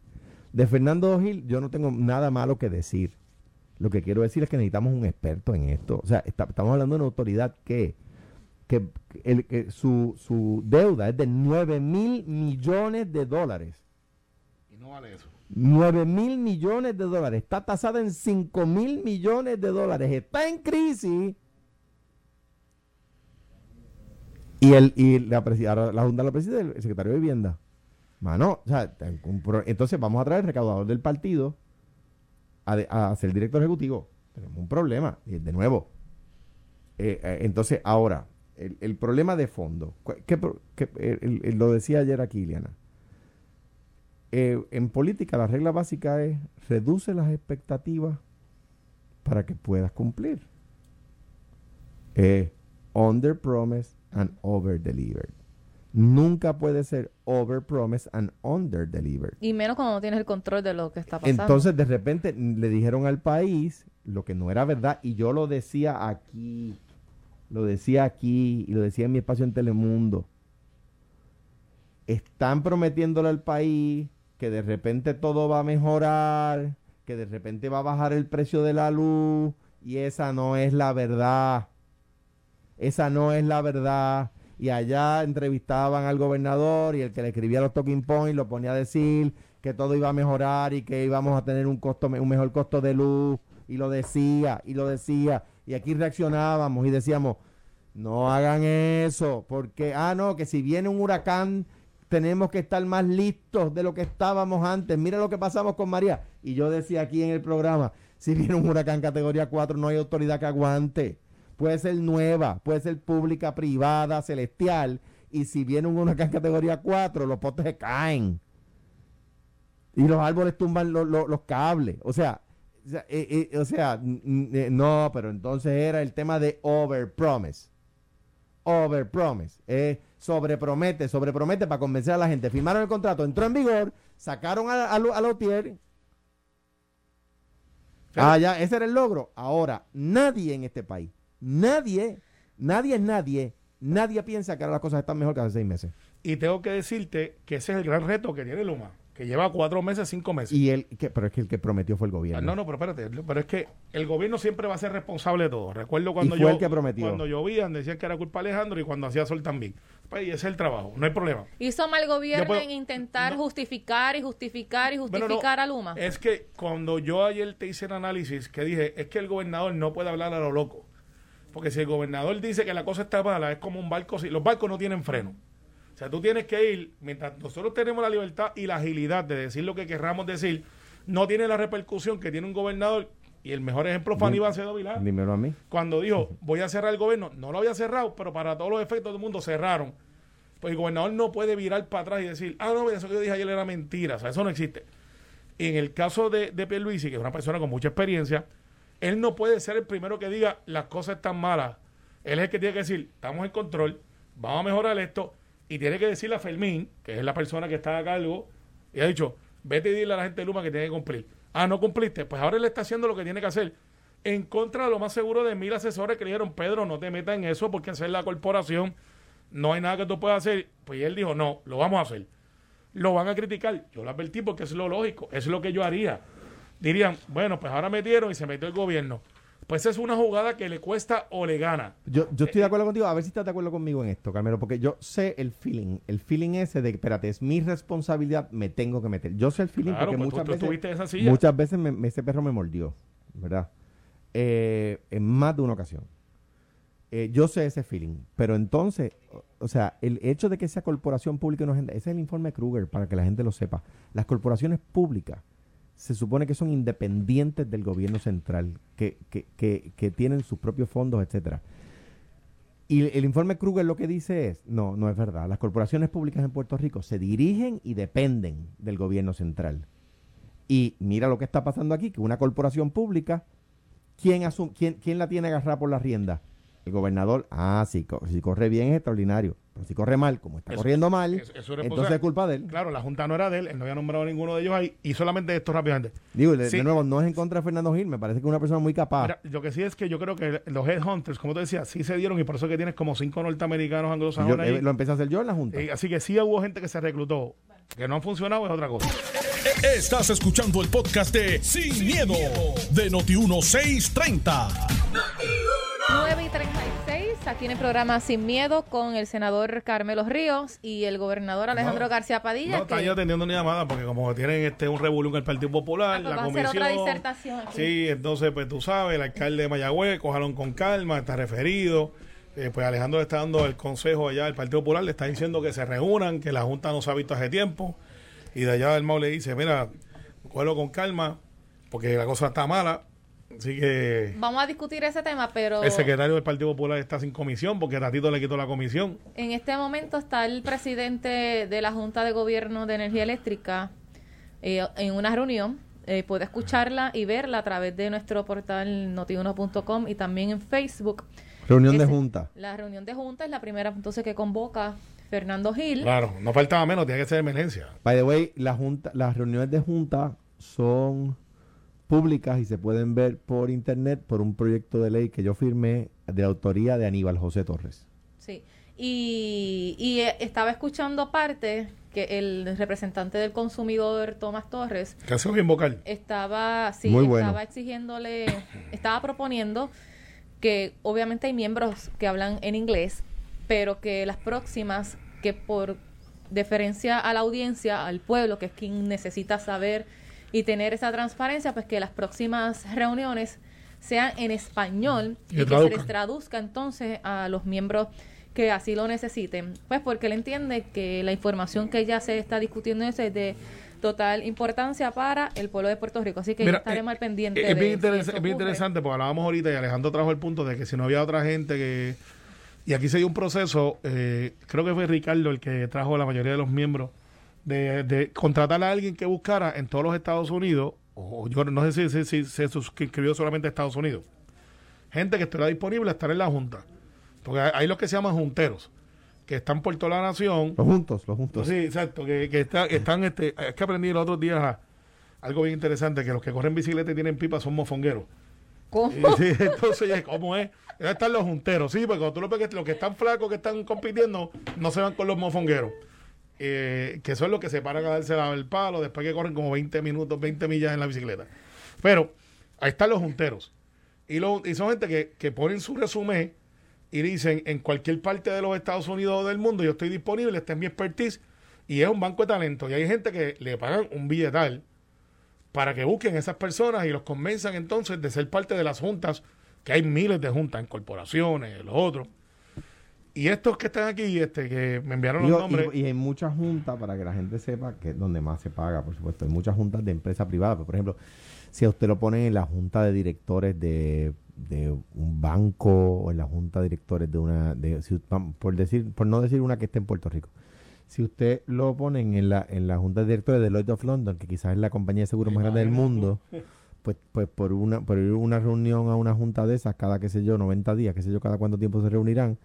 [0.53, 3.13] De Fernando Gil, yo no tengo nada malo que decir.
[3.79, 5.99] Lo que quiero decir es que necesitamos un experto en esto.
[6.03, 7.95] O sea, estamos hablando de una autoridad que,
[8.67, 8.85] que,
[9.23, 13.75] el- su, su deuda es de 9 mil millones de dólares.
[14.71, 15.27] Y no vale eso.
[15.53, 17.43] 9 mil millones de dólares.
[17.43, 20.11] Está tasada en 5 mil millones de dólares.
[20.11, 21.35] Está en crisis.
[24.59, 27.59] Y, el, y la, ahora la Junta la preside el secretario de Vivienda.
[28.19, 28.61] Mano,
[29.65, 31.57] entonces vamos a traer el recaudador del partido
[32.65, 34.09] a, de- ser director ejecutivo.
[34.33, 35.17] Tenemos un problema.
[35.25, 35.89] De nuevo.
[36.99, 39.95] eh, eh, entonces, ahora, el, el problema de fondo.
[40.03, 42.69] cu- ¿qué pro- qué- el- el- el- lo decía ayer aquí, Iliana.
[44.31, 46.37] Eh, en política la regla básica es
[46.69, 48.17] reduce las expectativas
[49.23, 50.47] para que puedas cumplir.
[52.15, 52.53] Eh,
[52.93, 55.33] under promise and over deliver.
[55.93, 59.35] Nunca puede ser over promise and under deliver.
[59.41, 61.43] Y menos cuando no tienes el control de lo que está pasando.
[61.43, 65.47] Entonces de repente le dijeron al país lo que no era verdad y yo lo
[65.47, 66.79] decía aquí,
[67.49, 70.25] lo decía aquí y lo decía en mi espacio en Telemundo.
[72.07, 74.07] están prometiéndole al país
[74.41, 78.63] que de repente todo va a mejorar, que de repente va a bajar el precio
[78.63, 81.67] de la luz y esa no es la verdad.
[82.79, 84.31] Esa no es la verdad.
[84.57, 88.71] Y allá entrevistaban al gobernador y el que le escribía los talking points lo ponía
[88.71, 92.27] a decir que todo iba a mejorar y que íbamos a tener un costo un
[92.27, 97.37] mejor costo de luz y lo decía y lo decía y aquí reaccionábamos y decíamos
[97.93, 101.67] no hagan eso porque ah no que si viene un huracán
[102.11, 105.89] tenemos que estar más listos de lo que estábamos antes mira lo que pasamos con
[105.89, 109.87] María y yo decía aquí en el programa si viene un huracán categoría 4 no
[109.87, 111.17] hay autoridad que aguante
[111.55, 114.99] puede ser nueva puede ser pública privada celestial
[115.31, 118.41] y si viene un huracán categoría 4 los postes se caen
[119.95, 121.97] y los árboles tumban lo- lo- los cables.
[122.03, 122.41] O sea,
[122.85, 123.65] o sea, eh, eh,
[124.53, 127.69] eh, no, pero entonces era el tema de overpromise.
[128.63, 129.59] Overpromise.
[130.21, 132.51] Sobrepromete, sobrepromete para convencer a la gente.
[132.51, 135.77] Firmaron el contrato, entró en vigor, sacaron a, a, a Lotier.
[138.15, 139.31] Ah, ya, ese era el logro.
[139.35, 141.09] Ahora, nadie en este país,
[141.39, 142.21] nadie,
[142.57, 145.91] nadie es nadie, nadie piensa que ahora las cosas están mejor que hace seis meses.
[146.21, 149.51] Y tengo que decirte que ese es el gran reto que tiene Luma, que lleva
[149.51, 150.51] cuatro meses, cinco meses.
[150.57, 152.39] Y el que, pero es que el que prometió fue el gobierno.
[152.39, 155.43] Ah, No, no, pero espérate, pero es que el gobierno siempre va a ser responsable
[155.45, 155.73] de todo.
[155.73, 157.05] Recuerdo cuando fue yo el que prometió.
[157.05, 159.75] cuando llovían decían que era culpa de Alejandro y cuando hacía sol también.
[160.09, 161.45] Pues y ese es el trabajo, no hay problema.
[161.59, 163.39] Hizo mal gobierno puedo- en intentar no.
[163.43, 165.93] justificar y justificar y Bueno, no, justificar a Luma.
[165.97, 169.73] Es que cuando yo ayer te hice el análisis, que dije, es que el gobernador
[169.75, 170.85] no puede hablar a lo loco.
[171.53, 174.29] Porque si el gobernador dice que la cosa está mala, es como un barco, si
[174.29, 175.35] los barcos no tienen freno.
[176.01, 179.35] O sea, tú tienes que ir, mientras nosotros tenemos la libertad y la agilidad de
[179.35, 180.63] decir lo que querramos decir,
[181.05, 183.11] no tiene la repercusión que tiene un gobernador.
[183.43, 184.97] Y el mejor ejemplo fue Aníbal Acevedo Vilá.
[184.97, 185.53] Dímelo a mí.
[185.69, 188.81] Cuando dijo, voy a cerrar el gobierno, no lo había cerrado, pero para todos los
[188.81, 189.93] efectos del mundo cerraron.
[190.59, 193.19] Pues el gobernador no puede virar para atrás y decir, ah, no, eso que yo
[193.19, 194.15] dije ayer era mentira.
[194.15, 194.85] O sea, eso no existe.
[195.59, 198.47] Y en el caso de, de Pierluisi, que es una persona con mucha experiencia,
[199.01, 201.77] él no puede ser el primero que diga, las cosas están malas.
[202.23, 204.01] Él es el que tiene que decir, estamos en control,
[204.35, 205.35] vamos a mejorar esto.
[205.71, 208.49] Y tiene que decirle a Fermín, que es la persona que está a cargo,
[208.91, 211.25] y ha dicho, vete y dile a la gente de Luma que tiene que cumplir.
[211.53, 212.25] Ah, no cumpliste.
[212.25, 213.73] Pues ahora él está haciendo lo que tiene que hacer.
[214.25, 217.09] En contra de lo más seguro de mil asesores que le dijeron, Pedro, no te
[217.09, 218.95] metas en eso porque esa es la corporación.
[219.49, 220.67] No hay nada que tú puedas hacer.
[220.83, 222.27] Pues él dijo, no, lo vamos a hacer.
[222.91, 223.85] Lo van a criticar.
[223.93, 225.29] Yo lo advertí porque es lo lógico.
[225.31, 226.19] Es lo que yo haría.
[226.81, 229.21] Dirían, bueno, pues ahora metieron y se metió el gobierno.
[229.71, 231.95] Pues es una jugada que le cuesta o le gana.
[232.05, 234.33] Yo, yo estoy de acuerdo contigo, a ver si estás de acuerdo conmigo en esto,
[234.33, 238.67] Carmelo, porque yo sé el feeling, el feeling ese de, espérate, es mi responsabilidad, me
[238.67, 239.33] tengo que meter.
[239.37, 241.31] Yo sé el feeling Claro, porque pues muchas tú veces, esa silla.
[241.31, 242.93] muchas veces ese perro me mordió,
[243.33, 243.69] ¿verdad?
[244.33, 246.03] Eh, en más de una ocasión.
[247.09, 250.81] Eh, yo sé ese feeling, pero entonces, o, o sea, el hecho de que sea
[250.81, 253.83] corporación pública no gente, ese es el informe Kruger, para que la gente lo sepa.
[254.11, 255.41] Las corporaciones públicas
[256.01, 260.89] se supone que son independientes del gobierno central, que, que, que, que tienen sus propios
[260.89, 261.61] fondos, etcétera.
[262.87, 265.47] Y el informe Kruger lo que dice es, no, no es verdad.
[265.47, 269.85] Las corporaciones públicas en Puerto Rico se dirigen y dependen del gobierno central.
[270.67, 273.43] Y mira lo que está pasando aquí, que una corporación pública,
[274.19, 274.41] ¿quién,
[274.75, 276.41] quién, quién la tiene agarrada por la rienda?
[276.83, 280.79] El gobernador, ah, si corre bien es extraordinario, pero si corre mal, como está Eso-
[280.81, 282.65] corriendo mal, eso- eso entonces es culpa de él.
[282.67, 284.73] Claro, la Junta no era de él, él no había nombrado a ninguno de ellos
[284.73, 284.95] ahí.
[285.03, 286.11] Y solamente esto rápidamente.
[286.33, 286.77] Digo, de, Sí.
[286.77, 288.79] de nuevo, no es en contra de Fernando Gil, me parece que es una persona
[288.79, 289.23] muy capaz.
[289.23, 292.03] Mira, lo que sí es que yo creo que los headhunters, como te decía, sí
[292.03, 294.75] se dieron y por eso que tienes como cinco norteamericanos yo, anglosajones ahí.
[294.75, 295.79] eh, lo empecé a hacer yo en la Junta.
[295.79, 297.55] Eh, así que sí hubo gente que se reclutó.
[297.95, 299.09] Que no han funcionado es otra cosa.
[299.95, 302.33] Estás escuchando el podcast de Sin, miedo,
[302.91, 304.67] de Noti1630.
[306.09, 307.10] 9 y 36,
[307.47, 312.05] aquí en el programa Sin Miedo con el senador Carmelo Ríos y el gobernador Alejandro
[312.05, 312.77] No, García Padilla.
[312.77, 315.43] No están que- yo atendiendo ni llamada porque como tienen este un revolú en el
[315.43, 316.83] Partido Popular, Ah, pues la va a hacer comisión.
[316.83, 317.71] otra disertación aquí.
[317.75, 322.13] Sí, entonces pues tú sabes, el alcalde de Mayagüez, cójalo con calma, está referido.
[322.55, 325.61] Eh, pues Alejandro le está dando el consejo allá al Partido Popular, le está diciendo
[325.61, 327.97] que se reúnan, que la Junta no se ha visto hace tiempo.
[328.53, 329.89] Y de allá el Mau le dice, mira,
[330.51, 331.39] cógelo con calma,
[331.89, 333.03] porque la cosa está mala.
[333.57, 337.31] Así que Vamos a discutir ese tema, pero el secretario del Partido Popular está sin
[337.31, 339.17] comisión, porque Ratito le quitó la comisión.
[339.35, 343.91] en este momento está el presidente de la Junta de Gobierno de Energía Eléctrica
[344.61, 345.79] eh, en una reunión.
[346.07, 351.23] Eh, puede escucharla y verla a través de nuestro portal notiuno.com y también en Facebook.
[351.67, 352.49] Reunión de Junta.
[352.55, 354.95] La reunión de Junta es la primera entonces que convoca
[355.29, 356.01] Fernando Gil.
[356.01, 357.87] Claro, no faltaba menos, tiene que ser emergencia.
[358.03, 361.37] By the way, la junta, las reuniones de junta son
[362.11, 366.09] públicas y se pueden ver por internet por un proyecto de ley que yo firmé
[366.27, 368.05] de autoría de Aníbal José Torres.
[368.37, 368.63] Sí.
[368.97, 375.67] Y, y, eh, estaba escuchando parte que el representante del consumidor Tomás Torres hace bien
[375.67, 376.01] vocal.
[376.03, 377.47] estaba, sí, Muy bueno.
[377.47, 378.45] estaba exigiéndole,
[378.91, 379.89] estaba proponiendo
[380.59, 383.23] que obviamente hay miembros que hablan en inglés,
[383.67, 385.95] pero que las próximas, que por
[386.49, 390.05] deferencia a la audiencia, al pueblo, que es quien necesita saber
[390.51, 393.59] y tener esa transparencia, pues que las próximas reuniones
[393.99, 398.07] sean en español Y y, que se les traduzca entonces a los miembros
[398.53, 399.73] que así lo necesiten.
[399.87, 403.55] Pues porque él entiende que la información que ya se está discutiendo es de
[404.01, 406.41] total importancia para el pueblo de Puerto Rico.
[406.41, 407.61] Así que Mira, estaremos eh, al pendiente.
[407.61, 410.65] eh, Es, de bien, si es interesante porque hablábamos ahorita y Alejandro trajo el punto
[410.65, 412.15] de que si no había otra gente que...
[412.83, 416.25] Y aquí se dio un proceso, eh, creo que fue Ricardo el que trajo la
[416.25, 417.11] mayoría de los miembros,
[417.65, 421.83] de, de contratar a alguien que buscara en todos los Estados Unidos, o yo no
[421.91, 424.23] sé si, si- si se suscribió solamente a Estados Unidos,
[425.11, 426.83] gente que estuviera disponible a estar en la Junta.
[427.43, 428.89] Porque hay, hay los que se llaman junteros,
[429.45, 430.73] que están por toda la nación.
[430.77, 431.67] Los juntos, los juntos.
[431.67, 434.79] Sí, exacto, que, que está- están, este, es que aprendí los otros días a-
[435.41, 438.23] algo bien interesante, que los que corren bicicleta y tienen pipa son mofongueros.
[438.89, 439.11] ¿Cómo?
[439.11, 440.69] Y, sí, entonces, ¿cómo es?
[440.99, 443.55] Estar los junteros, sí, porque cuando tú lo ves que los que están flacos, que
[443.55, 445.91] están compitiendo, no se van con los mofongueros.
[446.63, 449.71] Eh, que son los que se paran a darse el palo después que corren como
[449.71, 451.47] 20 minutos, 20 millas en la bicicleta.
[452.03, 452.35] Pero
[452.79, 453.73] ahí están los junteros.
[454.27, 456.53] Y, lo- y son gente que, que ponen su resumen
[457.09, 460.55] y dicen en cualquier parte de los Estados Unidos o del mundo yo estoy disponible,
[460.57, 461.41] esta es mi expertise
[461.87, 462.87] y es un banco de talento.
[462.89, 464.83] Y hay gente que le pagan un billetal
[465.71, 469.41] para que busquen esas personas y los convenzan entonces de ser parte de las juntas,
[469.83, 472.27] que hay miles de juntas en corporaciones, los otros.
[473.33, 476.53] Y estos que están aquí, este, que me enviaron los nombres, y, y hay muchas
[476.55, 479.45] juntas, para que la gente sepa, que es donde más se paga, por supuesto.
[479.45, 480.75] Hay muchas juntas de empresa privada.
[480.75, 481.15] Pero, por ejemplo,
[481.71, 486.31] si a usted lo ponen en la junta de directores de, de un banco o
[486.31, 489.61] en la junta de directores de una, de, si- vam- por decir, por no decir
[489.61, 490.49] una que esté en Puerto Rico.
[491.07, 494.37] Si usted lo ponen en la, en la junta de directores de Lloyd of London,
[494.37, 496.39] que quizás es la compañía de seguros más grande del mundo,
[497.01, 500.19] pues, pues por una, por ir a una reunión a una junta de esas, cada
[500.19, 502.57] qué sé yo, 90 días, qué sé yo, cada cuánto tiempo se reunirán,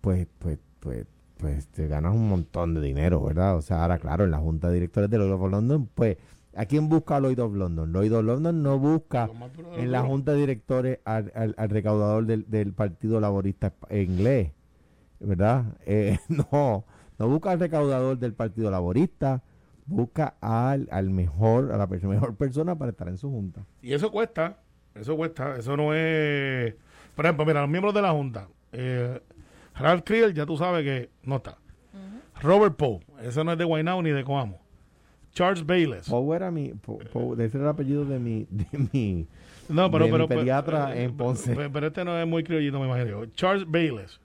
[0.00, 1.06] pues, pues, pues,
[1.38, 3.56] pues te ganas un montón de dinero, ¿verdad?
[3.56, 6.16] O sea, ahora claro, en la junta de directores de Lloyd of London, pues,
[6.56, 7.92] ¿a quién busca a Lloyd of London?
[7.92, 9.28] Lloyd of London no busca
[9.76, 14.52] en la junta de directores al, al- al recaudador del, del Partido Laborista Esp- inglés,
[15.20, 15.64] ¿verdad?
[15.86, 16.84] Eh, no,
[17.18, 19.42] no busca al recaudador del Partido Laborista,
[19.86, 23.64] busca al, al mejor, a la mejor persona para estar en su junta.
[23.80, 24.58] Y eso cuesta,
[24.94, 26.74] eso cuesta, eso no es...
[27.14, 29.20] Por ejemplo, mira, los miembros de la Junta, eh,
[29.78, 31.58] Ralph Kriel, ya tú sabes que no está.
[32.40, 34.60] Robert Poe, ese no es de Guaynabo ni de Coamo.
[35.32, 36.08] Charles Bayless.
[36.08, 39.26] Poe era mi, Po- Poe, ese era el apellido de mi, de mi,
[39.68, 41.54] No, pero, de mi pero, pediatra pero- en Ponce.
[41.54, 43.26] Pero, pero este no es muy criollito, me imagino.
[43.26, 44.20] Charles Bayless.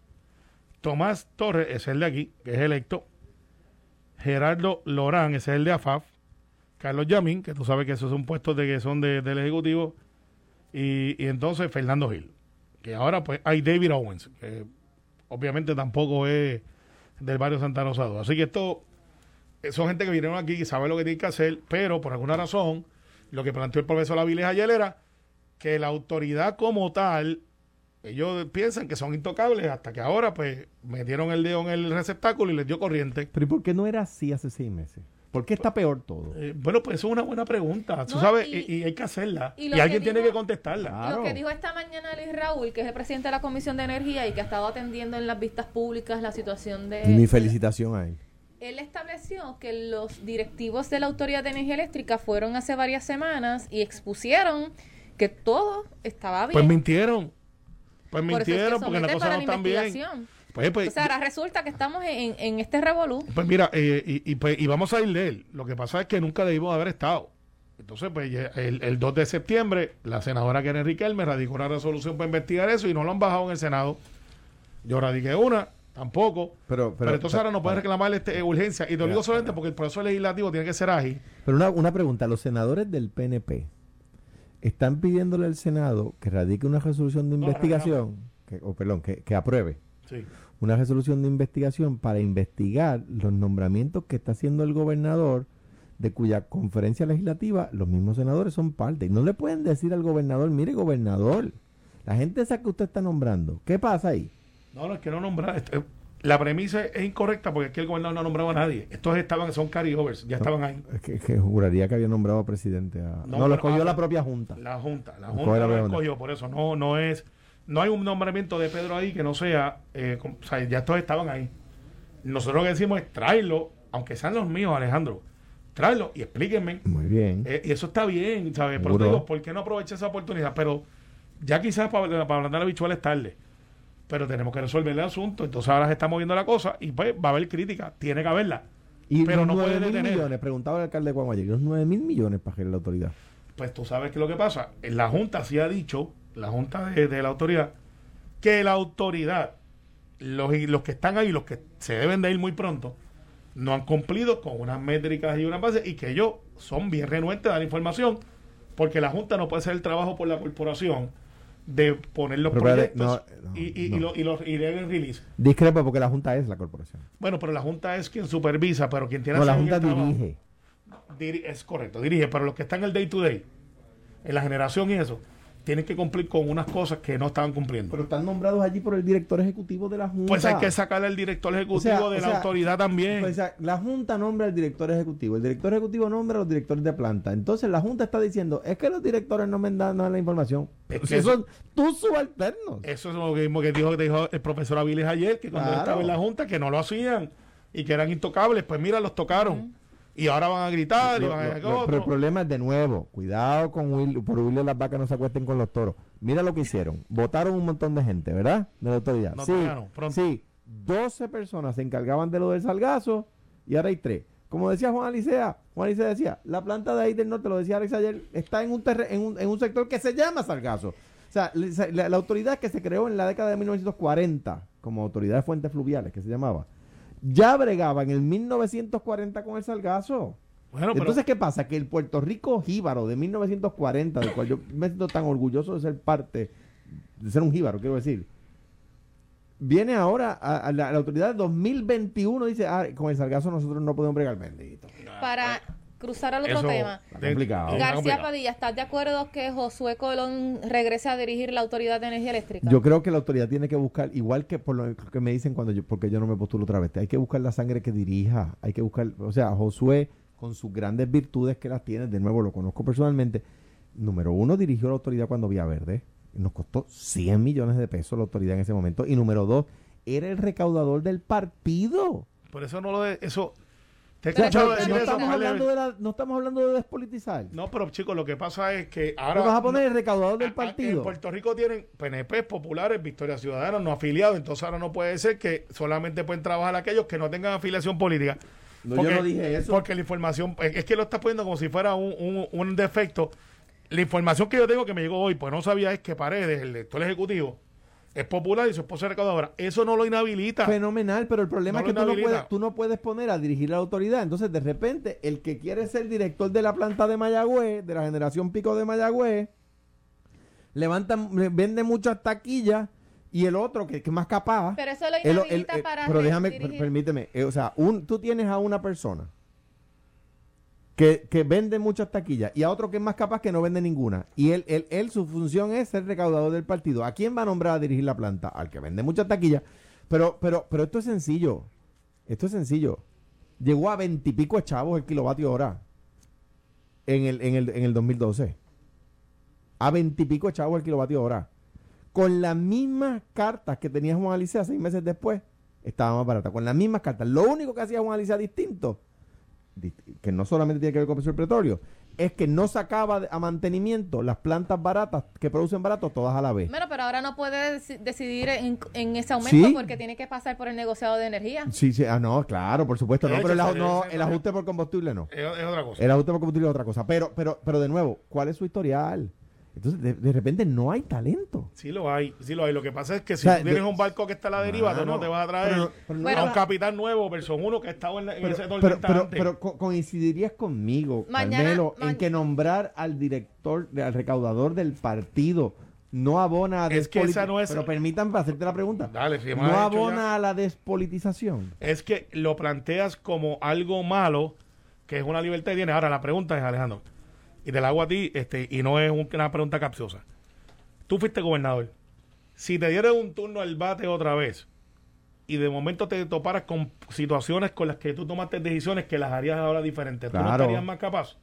[0.82, 3.06] Tomás Torres, ese es el de aquí, que es electo.
[4.18, 6.06] Gerardo Lorán, ese es el de AFAF.
[6.78, 9.96] Carlos Yamín, que tú sabes que esos son puestos de que son de- del Ejecutivo.
[10.74, 12.30] Y, y entonces Fernando Gil.
[12.82, 14.66] Que ahora pues hay David Owens, que
[15.34, 16.62] obviamente tampoco es
[17.20, 18.20] del barrio Santa Rosado.
[18.20, 18.84] Así que esto
[19.64, 22.14] eh, son gente que vinieron aquí y saben lo que tienen que hacer, pero por
[22.14, 22.86] alguna razón,
[23.32, 24.98] lo que planteó el profesor Avilés ayer era
[25.58, 27.42] que la autoridad como tal,
[28.04, 32.52] ellos piensan que son intocables hasta que ahora pues metieron el dedo en el receptáculo
[32.52, 33.30] y les dio corriente.
[33.32, 35.04] Pero ¿y por qué no era así hace seis meses?
[35.34, 36.32] ¿Por qué está peor todo?
[36.38, 38.94] Eh, bueno, pues eso es una buena pregunta, tú No, sabes, y- y, y hay
[38.94, 39.56] que hacerla.
[39.58, 40.90] y Y, lo que alguien tiene dijo- que contestarla.
[40.92, 41.18] Claro.
[41.18, 43.84] Lo que dijo esta mañana Luis Raúl, que es el presidente de la Comisión de
[43.84, 47.04] Energía y que ha estado atendiendo en las vistas públicas la situación de...
[47.06, 48.16] Mi felicitación a él.
[48.60, 53.68] Él estableció que los directivos de la Autoridad de Energía Eléctrica fueron hace varias semanas
[53.72, 54.72] y expusieron
[55.18, 56.54] que todo estaba bien.
[56.54, 57.32] Pues mintieron.
[58.12, 59.78] Pues Por eso es que mintieron porque las cosas para no la están bien.
[59.84, 60.28] investigación.
[60.54, 63.26] Pues, pues, O sea, ahora resulta que estamos en, en este revolú.
[63.34, 65.46] Pues mira, eh, y, y, pues, y vamos a ir de él.
[65.52, 67.32] Lo que pasa es que nunca debimos haber estado.
[67.80, 72.28] Entonces, pues el, el 2 de septiembre, la senadora Karen Riquelme radicó una resolución para
[72.28, 73.98] investigar eso y no lo han bajado en el Senado.
[74.84, 76.54] Yo radiqué una, tampoco.
[76.68, 78.86] Pero, Pero, entonces ahora no pueden reclamar este, urgencia.
[78.86, 81.20] Y te lo digo solamente porque el proceso legislativo tiene que ser ágil.
[81.46, 83.68] Pero una, una pregunta, los senadores del PNP
[84.62, 89.24] están pidiéndole al Senado que radique una resolución de No, investigación, que, o perdón, que,
[89.24, 90.26] que apruebe Sí.
[90.64, 95.46] Una resolución de investigación para investigar los nombramientos que está haciendo el gobernador
[95.98, 99.08] de cuya conferencia legislativa los mismos senadores son parte.
[99.08, 101.52] Y no le pueden decir al gobernador, mire gobernador,
[102.06, 104.32] la gente esa que usted está nombrando, ¿qué pasa ahí?
[104.74, 105.58] No, no, es que no nombrar.
[105.58, 105.84] este,
[106.22, 108.88] la premisa es incorrecta porque aquí el gobernador no ha nombrado a nadie.
[108.90, 110.82] Estos estaban, son carryovers, ya estaban ahí.
[110.94, 113.26] Es que, que juraría que había nombrado presidente a...
[113.28, 114.56] No, No, lo escogió ah, la propia Junta.
[114.58, 117.26] La Junta, la Junta lo escogió, por eso no, no es,
[117.68, 120.84] no hay un nombramiento de Pedro ahí que no sea, eh, com- o sea, ya
[120.86, 121.50] todos estaban ahí.
[122.24, 125.22] Nosotros lo que decimos es tráelo aunque sean los míos, Alejandro,
[125.74, 126.82] tráelos y explíquenme.
[126.84, 127.44] Muy bien.
[127.46, 128.82] Eh, y eso está bien, ¿sabes?
[128.82, 129.06] Seguro.
[129.06, 130.54] digo, ¿por qué no aprovecha esa oportunidad?
[130.56, 130.84] Pero
[131.42, 133.36] ya quizás para, para hablar de la bichuela es tarde.
[134.08, 135.44] Pero tenemos que resolver el asunto.
[135.46, 137.94] Entonces ahora se está moviendo la cosa y pues va a haber crítica.
[138.00, 138.64] Tiene que haberla.
[139.10, 140.12] y pero no puede 9 mil detener.
[140.18, 143.12] millones, preguntaba el alcalde de Guaymallén, los 9 mil millones para que la autoridad.
[143.56, 144.70] Pues tú sabes que lo que pasa.
[144.82, 147.72] La Junta sí ha dicho, la Junta de, de la autoridad,
[148.42, 149.52] que la autoridad,
[150.20, 152.96] los, los que están ahí, los que se deben de ir muy pronto,
[153.56, 157.50] no han cumplido con unas métricas y unas bases y que ellos son bien renuentes
[157.50, 158.18] a dar información
[158.76, 161.12] porque la Junta no puede hacer el trabajo por la corporación
[161.68, 163.96] de poner los Pero proyectos no, no, y, y, no.
[163.98, 165.22] y lo- y los y le hagan release.
[165.38, 167.02] Discrepa porque la Junta es la corporación.
[167.20, 170.06] Bueno, pero la Junta es quien supervisa, pero quien tiene No, la Junta el trabajo-
[170.08, 170.38] dirige.
[171.20, 173.44] Diri- es correcto, dirige, pero los que están en el day to day,
[174.26, 175.22] en la generación y eso,
[175.64, 177.92] tienen que cumplir con unas cosas que no estaban cumpliendo.
[177.92, 180.26] Pero están nombrados allí por el director ejecutivo de la Junta.
[180.28, 183.22] pues hay que sacarle al director ejecutivo O sea, de la sea, autoridad también.
[183.22, 186.50] Pues, o sea, la Junta nombra al director ejecutivo, el director ejecutivo nombra a los
[186.50, 187.32] directores de planta.
[187.32, 190.64] Entonces la Junta está diciendo, es que los directores no me dan la información.
[190.90, 192.80] Es Pero que si son tus subalternos.
[192.84, 195.76] eso es lo mismo que dijo, que dijo el profesor Aviles ayer, que cuando él
[195.76, 195.86] Claro.
[195.92, 197.32] estaba en la Junta, que no lo hacían
[197.72, 198.64] y que eran intocables.
[198.64, 199.74] Pues mira, los tocaron.
[200.16, 203.06] Y ahora van a gritar y van a lo- pero el problema es de nuevo,
[203.12, 205.96] cuidado con Will, por Willy las vacas no se acuesten con los toros.
[206.20, 208.68] Mira lo que hicieron, votaron un montón de gente, ¿verdad?
[208.80, 209.34] De la autoridad.
[209.36, 209.54] No, sí,
[209.96, 210.12] pronto.
[210.14, 213.28] sí, 12 personas se encargaban de lo del salgazo
[213.66, 214.24] y ahora hay tres.
[214.50, 217.78] Como decía Juan Alicea, Juan Alicea decía, la planta de ahí del norte, lo decía
[217.78, 220.90] Alex ayer, está en un, en un, en un sector que se llama salgazo.
[220.90, 220.94] O
[221.34, 225.38] sea, la, la- la autoridad que se creó en la década de 1940 como autoridad
[225.38, 226.68] de fuentes fluviales, que se llamaba,
[227.24, 230.38] ya bregaba en el 1940 con el salgazo.
[230.72, 231.68] Bueno, pero Entonces, ¿qué pasa?
[231.68, 235.82] Que el Puerto Rico jíbaro de 1940, del cual yo me siento tan orgulloso de
[235.82, 236.52] ser parte,
[237.18, 238.26] de ser un jíbaro, quiero decir,
[239.60, 243.52] viene ahora a, a la, a la autoridad de 2021, dice, ah, con el sargazo
[243.52, 244.88] nosotros no podemos bregar, bendito.
[245.22, 245.62] Para
[246.04, 247.02] cruzar al otro eso- tema.
[247.12, 247.68] Está complicado.
[247.72, 248.24] García complicado.
[248.24, 252.70] Padilla, ¿estás de acuerdo que Josué Colón regrese a dirigir la Autoridad de Energía Eléctrica?
[252.70, 255.54] Yo creo que la autoridad tiene que buscar, igual que por lo que me dicen
[255.54, 257.92] cuando yo, porque yo no me postulo otra vez, hay que buscar la sangre que
[257.92, 262.20] dirija, hay que buscar, o sea, Josué, con sus grandes virtudes que las tiene, de
[262.20, 263.42] nuevo lo conozco personalmente,
[263.96, 268.24] número uno, dirigió la autoridad cuando Vía Verde, nos costó 100 millones de pesos la
[268.24, 269.66] autoridad en ese momento, y número dos,
[270.06, 272.28] era el recaudador del partido.
[272.52, 273.54] por eso no lo de eso.
[274.24, 276.38] Te he Pero escuchado ¿por qué decir no, eso, estamos hablando de la- no estamos
[276.38, 277.46] hablando de despolitizar.
[277.52, 280.54] No, pero chicos, lo que pasa es que Ahora vas a poner el recaudador del
[280.54, 280.98] partido.
[281.00, 284.38] En Puerto Rico tienen PNP populares, Victoria Ciudadana, no afiliados.
[284.38, 288.38] Entonces ahora no puede ser que solamente pueden trabajar aquellos que no tengan afiliación política.
[288.86, 289.74] No, yo no dije eso.
[289.74, 293.30] Porque la información, es que lo estás poniendo como si fuera un, un- un defecto.
[293.90, 296.62] La información que yo tengo que me llegó hoy, pues no sabía, es que Paredes,
[296.62, 297.60] el lector ejecutivo,
[298.16, 299.54] es popular y su esposa es recaudadora.
[299.58, 300.66] Eso no lo inhabilita.
[300.66, 303.40] Fenomenal, pero el problema No es que tú no, puedes, tú no puedes poner a
[303.40, 304.22] dirigir la autoridad.
[304.22, 308.04] Entonces, de repente, el que quiere ser director de la planta de Mayagüez, de la
[308.04, 309.50] generación pico de Mayagüez,
[310.74, 311.16] levanta,
[311.52, 312.90] vende muchas taquillas
[313.32, 314.76] y el otro, que, que es más capaz.
[314.76, 316.70] Pero eso lo el- el- inhabilita el- para pero déjame, dirigir.
[316.72, 317.30] per- permíteme.
[317.34, 319.30] eh, o sea, un, tú tienes a una persona
[320.96, 324.28] que, vende muchas taquillas y a otro que es más capaz que no vende ninguna.
[324.36, 327.04] Y él, él, él, su función es ser recaudador del partido.
[327.04, 328.48] ¿A quién va a nombrar a dirigir la planta?
[328.48, 329.64] Al que vende muchas taquillas.
[330.08, 331.64] Pero, pero, pero esto es sencillo.
[332.28, 333.00] Esto es sencillo.
[333.60, 335.82] Llegó a veintipico chavos el kilovatio hora
[337.08, 338.56] en el, en el, en el 2012.
[339.80, 341.50] A veintipico chavos el kilovatio hora.
[342.12, 345.42] Con las mismas cartas que tenía Juan Alicea seis meses después,
[345.84, 346.52] estaba más barata.
[346.52, 347.28] Con las mismas cartas.
[347.28, 349.13] Lo único que hacía Juan Alicea distinto, dist-
[350.22, 351.80] que no solamente tiene que ver con el petróleo,
[352.18, 356.54] es que no sacaba a mantenimiento las plantas baratas que producen baratos todas a la
[356.54, 356.70] vez.
[356.70, 359.74] Bueno, pero ahora no puede deci- decidir en, en ese aumento Sí.
[359.74, 361.66] porque tiene que pasar por el negociado de energía.
[361.72, 365.14] Sí, sí, ah, no, claro, por supuesto, no, pero el, no, el ajuste por combustible
[365.16, 365.28] no.
[365.32, 366.04] Es, es otra cosa.
[366.04, 367.08] El ajuste por combustible es otra cosa.
[367.08, 369.32] Pero, pero, pero de nuevo, ¿cuál es su historial?
[369.76, 371.70] Entonces, de, de repente no hay talento.
[371.74, 372.74] Sí lo hay, sí lo hay.
[372.74, 374.50] Lo que pasa es que si O sea, tú tienes de- un barco que está
[374.50, 376.96] a la deriva, tú no te vas a traer pero- pero no- a un capitán
[376.96, 380.52] nuevo, versus uno que ha estado en, la- en Pero, ese pero, tormenta pero, coincidirías
[380.52, 385.74] conmigo, Mañana- Carmelo, en que nombrar al director, al recaudador del partido
[386.12, 389.10] no abona a Es que esa no es- Pero permítanme hacerte la pregunta.
[389.12, 390.36] Dale, si no abona ya.
[390.36, 391.74] a la despolitización.
[391.80, 394.56] es que lo planteas como algo malo,
[395.08, 395.92] que es una libertad que tiene.
[395.92, 397.02] Ahora, la pregunta es, Alejandro,
[397.66, 400.24] y te la hago a ti, este, y no es un- una pregunta capciosa.
[401.08, 401.92] Tú fuiste gobernador.
[402.56, 404.68] Si te dieran un turno al bate otra vez,
[405.48, 409.32] y de momento te toparas con situaciones con las que tú tomaste decisiones que las
[409.32, 411.38] harías ahora diferentes, ¿tú no estarías más capaz?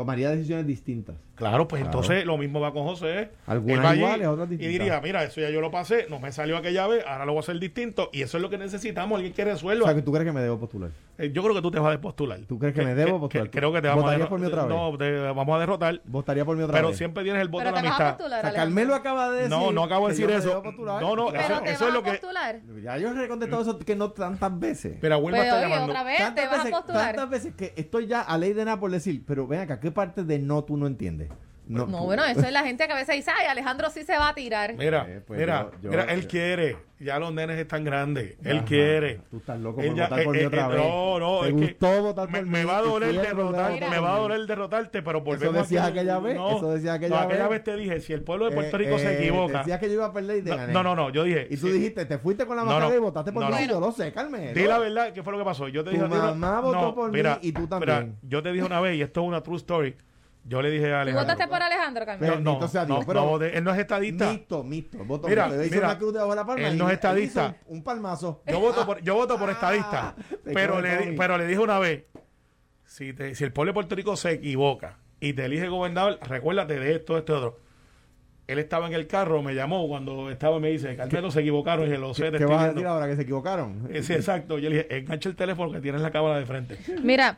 [0.00, 1.16] Tomaría decisiones distintas.
[1.34, 1.98] Claro, pues Claro.
[1.98, 3.30] entonces lo mismo va con José.
[3.46, 4.72] Algunas va allí iguales, otras Y distintas.
[4.84, 7.38] diría, mira, eso ya yo lo pasé, no me salió aquella vez, ahora lo voy
[7.38, 8.10] a hacer distinto.
[8.12, 9.86] Y eso es lo que necesitamos, alguien que O resuelva.
[9.86, 10.90] sea, que tú crees que me debo postular.
[11.16, 12.40] Eh, Yo creo que tú te vas a despostular.
[12.48, 13.50] ¿Tú crees que me debo postular?
[13.50, 14.74] creo que te vamos a ¿Votarías derro- por mí otra vez?
[14.74, 16.00] No, te vamos a derrotar.
[16.04, 16.96] Votaría por mi otra Pero vez.
[16.98, 18.16] siempre tienes el voto Pero de la a amistad.
[18.16, 18.52] postular, O sea.
[18.54, 19.50] Carmelo acaba de decir.
[19.50, 20.62] No, no acabo de decir eso.
[20.62, 21.00] postular.
[21.02, 21.26] No, no.
[21.28, 22.60] Pero eso- te eso vas es lo a que- postular.
[22.82, 24.96] Ya yo he contestado eso que no tantas veces.
[25.00, 25.92] Pero Wilma Pero está oye, llamando.
[25.92, 27.06] otra vez te vas a postular.
[27.16, 29.89] tantas veces que estoy ya a ley de nada por decir, pero ven acá, ¿qué
[29.92, 31.30] parte de no tú no entiendes?
[31.70, 34.28] No, bueno, eso es la gente que a veces dice, ay, Alejandro sí se va
[34.30, 34.74] a tirar.
[34.74, 36.90] Mira, Eh, pues mira, yo- yo- mira, él yo- quiere.
[37.00, 38.36] Ya los nenes están grandes.
[38.44, 39.20] Él Ajá, quiere.
[39.30, 40.76] Tú estás loco Él por votar por mí eh, otra eh, vez.
[40.78, 43.98] No, no, es que gustó votar me, por me mí va a doler derrotar, me
[43.98, 45.98] va a doler derrotarte, pero volvemos decías aquí.
[45.98, 47.50] aquella vez, No, eso decías aquella no, aquella vez.
[47.52, 49.58] vez te dije, si el pueblo de Puerto Eh, Rico se eh, equivoca.
[49.60, 50.72] Decías que yo iba a perder y te No, gané.
[50.74, 51.46] no, no, no, yo dije.
[51.48, 52.94] Y tú dijiste, te fuiste con la no.
[52.94, 53.66] y votaste por No, mí.
[53.66, 53.72] no.
[53.72, 54.52] Yo lo sé, Carmen.
[54.52, 55.68] Di la verdad, ¿qué fue lo que pasó?
[55.68, 58.18] Yo te dije, mamá votó por mí y tú también.
[58.20, 59.96] yo te dije una vez, y esto es una true story.
[60.44, 61.22] Yo le dije a ¿Tú Alejandro.
[61.34, 62.34] votaste por Alejandro, Carmelo?
[62.40, 63.56] No, no, Dios, no, pero- no voté.
[63.58, 64.30] él no es estadista.
[64.32, 64.98] Mixto, mixto.
[65.04, 65.60] Voto Mira, mixto.
[65.60, 67.56] Le hice mira, una cruz debajo de la palma él no es estadista.
[67.66, 68.42] Un, un palmazo.
[68.46, 70.14] Yo voto por, yo voto por estadista.
[70.18, 72.04] Ah, te pero, le, pero le dije una vez,
[72.84, 76.78] si, te- si el pueblo de Puerto Rico se equivoca y te elige gobernador, recuérdate
[76.80, 77.60] de esto, esto, otro.
[78.52, 81.84] Él estaba en el carro, me llamó cuando estaba y me dice, Carmelo, se equivocaron.
[81.86, 82.74] Y dije, lo sé, te ¿Qué vas a viendo".
[82.74, 83.06] decir ahora?
[83.08, 83.88] ¿Que se equivocaron?
[83.90, 84.58] Eh, Sí, exacto.
[84.58, 86.78] Yo le dije, engancha el teléfono que tienes la cámara de frente.
[87.02, 87.36] Mira,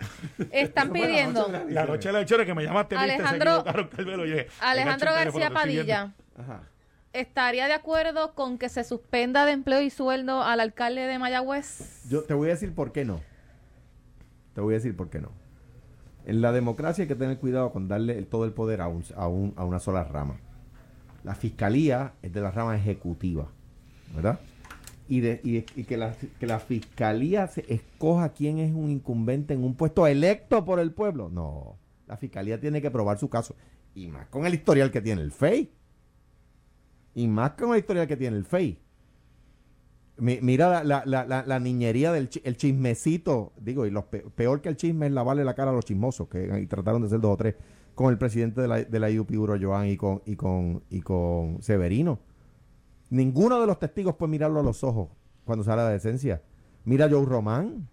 [0.51, 3.89] están pidiendo noche de La noche de la que me llamaste, viste, se Alejandro- equivocaron,
[3.89, 4.25] Carmelo.
[4.27, 6.15] Yo dije, Alejandro "Engancha el teléfono, García te estoy viendo".
[6.37, 6.53] Padilla.
[6.55, 6.63] Ajá.
[7.13, 12.09] ¿Estaría de acuerdo con que se suspenda de empleo y sueldo al alcalde de Mayagüez?
[12.09, 13.21] Yo te voy a decir por qué no.
[14.55, 15.31] Te voy a decir por qué no.
[16.25, 19.05] En la democracia hay que tener cuidado con darle el- todo el poder a, un-
[19.17, 20.37] a un- a una sola rama.
[21.25, 23.49] La fiscalía es de la rama ejecutiva,
[24.15, 24.41] ¿verdad?
[25.09, 29.63] Y, de, y, que, la, que la fiscalía se escoja quién es un incumbente en
[29.63, 31.29] un puesto electo por el pueblo.
[31.29, 33.55] No, la fiscalía tiene que probar su caso.
[33.95, 35.71] Y más con el historial que tiene el FEI.
[37.15, 38.79] Y más con el historial que tiene el FEI.
[40.19, 44.61] Mi- mira la, la, la, la- niñería del el chismecito, digo, y lo pe- peor
[44.61, 47.21] que el chisme es lavarle la cara a los chismosos, que y trataron de ser
[47.21, 47.55] dos o tres,
[48.03, 51.01] con el presidente de la, de la IUP, Uro Joan, y con, y, con, y
[51.01, 52.19] con Severino.
[53.11, 55.11] Ninguno de los testigos puede mirarlo a los ojos
[55.45, 56.43] cuando sale la decencia.
[56.85, 57.89] Mira Joe Román,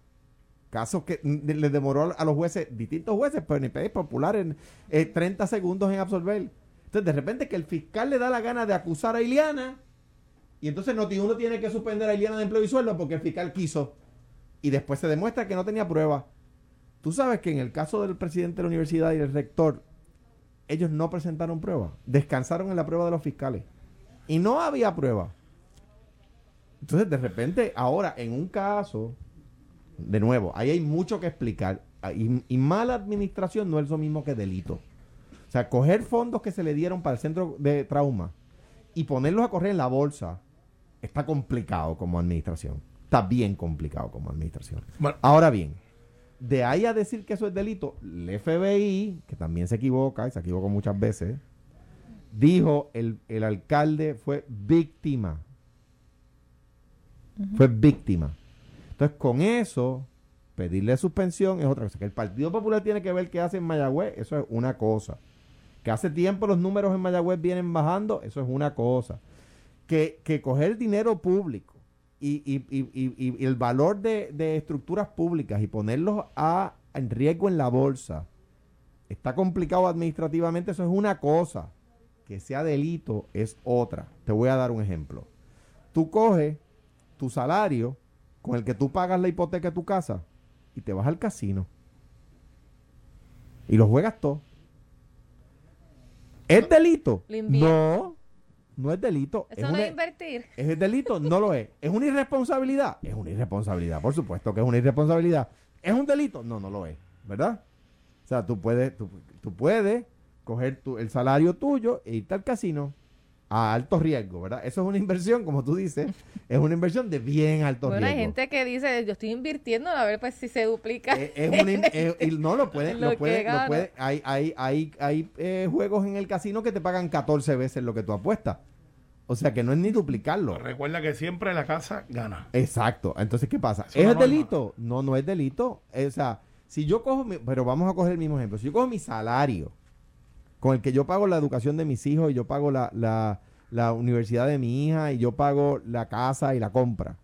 [0.70, 4.56] caso que le demoró a los jueces, distintos jueces, PNP populares,
[4.88, 6.50] eh, 30 segundos en absolver.
[6.86, 9.78] Entonces, de repente que el fiscal le da la gana de acusar a Iliana,
[10.60, 13.52] y entonces Noti1 tiene que suspender a Iliana de empleo y sueldo porque el fiscal
[13.52, 13.94] quiso.
[14.60, 16.26] Y después se demuestra que no tenía prueba.
[17.00, 19.84] Tú sabes que en el caso del presidente de la universidad y el rector,
[20.70, 21.92] ellos no presentaron prueba.
[22.06, 23.64] Descansaron en la prueba de los fiscales.
[24.26, 25.32] Y no había prueba.
[26.80, 29.14] Entonces, de repente, ahora, en un caso,
[29.98, 31.82] de nuevo, ahí hay mucho que explicar.
[32.02, 34.74] Ah, Y, y mala administración no es lo mismo que delito.
[34.74, 38.30] O sea, coger fondos que se le dieron para el centro de trauma
[38.94, 40.40] y ponerlos a correr en la bolsa
[41.02, 42.80] está complicado como administración.
[43.04, 44.82] Está bien complicado como administración.
[45.00, 45.74] Bueno, Ahora bien,
[46.40, 50.30] de ahí a decir que eso es delito, el FBI, que también se equivoca, y
[50.30, 51.38] se equivocó muchas veces,
[52.32, 55.40] dijo el, el alcalde fue víctima.
[57.56, 58.36] Fue víctima.
[58.90, 60.06] Entonces, con eso,
[60.56, 61.98] pedirle suspensión es otra cosa.
[61.98, 65.18] Que el Partido Popular tiene que ver qué hace en Mayagüez, eso es una cosa.
[65.82, 69.20] Que hace tiempo los números en Mayagüez vienen bajando, eso es una cosa.
[69.86, 71.69] Que, que coger dinero público
[72.20, 77.48] y, y- y- y- el valor de, de estructuras públicas y ponerlos a, en riesgo
[77.48, 78.26] en la bolsa
[79.08, 81.70] está complicado administrativamente, eso es una cosa.
[82.26, 84.06] Que sea delito es otra.
[84.24, 85.26] Te voy a dar un ejemplo.
[85.92, 86.56] Tú coges
[87.16, 87.96] tu salario
[88.40, 90.22] con el que tú pagas la hipoteca de tu casa
[90.76, 91.66] y te vas al casino.
[93.68, 94.40] Y lo juegas todo.
[96.48, 97.24] ¿Es delito?
[97.60, 98.16] No,
[98.80, 99.46] no es delito.
[99.50, 100.44] Eso es no una- es invertir.
[100.56, 101.20] ¿Es el delito?
[101.20, 101.68] No lo es.
[101.80, 102.98] ¿Es una irresponsabilidad?
[103.02, 105.48] Es una irresponsabilidad, por supuesto que es una irresponsabilidad.
[105.82, 106.42] ¿Es un delito?
[106.42, 107.62] No, no lo es, ¿verdad?
[108.24, 109.08] O sea, tú puedes, tú,
[109.40, 110.04] tú puedes
[110.44, 112.92] coger tu- el salario tuyo e irte al casino
[113.52, 114.60] a alto riesgo, ¿verdad?
[114.64, 116.06] Eso es una inversión, como tú dices,
[116.48, 118.34] es una inversión de bien alto Bueno, hay riesgo.
[118.34, 121.14] gente que dice, yo estoy invirtiendo a ver pues si se duplica.
[121.20, 124.92] Eh, es una in- eh, no lo puede, Lo puede, lo puede- hay, hay, hay,
[125.00, 128.58] hay eh, juegos en el casino que te pagan 14 veces lo que tú apuestas.
[129.32, 130.58] O sea que no es ni duplicarlo.
[130.58, 132.48] recuerda que siempre la casa gana.
[132.52, 133.14] Exacto.
[133.16, 133.84] Entonces, ¿qué pasa?
[133.88, 134.26] Es ¿Es una norma.
[134.26, 134.74] delito?
[134.76, 135.82] No, no es delito.
[135.94, 138.58] O sea, si yo cojo, mi- pero vamos a coger el mismo ejemplo.
[138.58, 139.70] Si yo cojo mi salario,
[140.58, 143.40] con el que yo pago la educación de mis hijos y yo pago la, la,
[143.70, 147.16] la universidad de mi hija y yo pago la casa y la compra,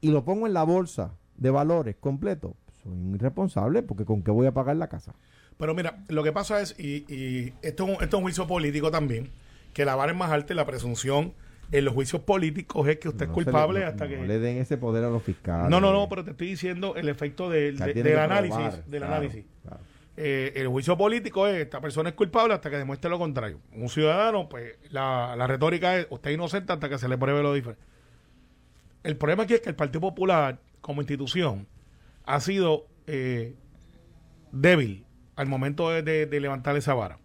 [0.00, 4.46] y lo pongo en la bolsa de valores completo, soy irresponsable porque ¿con qué voy
[4.46, 5.12] a pagar la casa?
[5.58, 9.30] Pero mira, lo que pasa es, y, y esto, esto es un juicio político también,
[9.72, 11.32] que la vara es más alta y la presunción
[11.70, 14.26] en los juicios políticos es que usted No es culpable le, no- hasta no que...
[14.26, 15.70] le den ese poder a los fiscales.
[15.70, 18.54] No, no, no, pero te estoy diciendo el efecto del, de- del análisis.
[18.56, 19.44] probar, del claro, análisis.
[19.62, 19.80] claro.
[20.18, 23.60] Eh, el juicio político es esta persona es culpable hasta que demuestre lo contrario.
[23.72, 27.42] Un ciudadano, pues la, la retórica es usted es inocente hasta que se le pruebe
[27.42, 27.82] lo diferente.
[29.04, 31.66] El problema aquí es que el Partido Popular, como institución,
[32.26, 33.54] ha sido eh,
[34.52, 35.06] débil
[35.36, 37.18] al momento de, de- de levantar esa vara.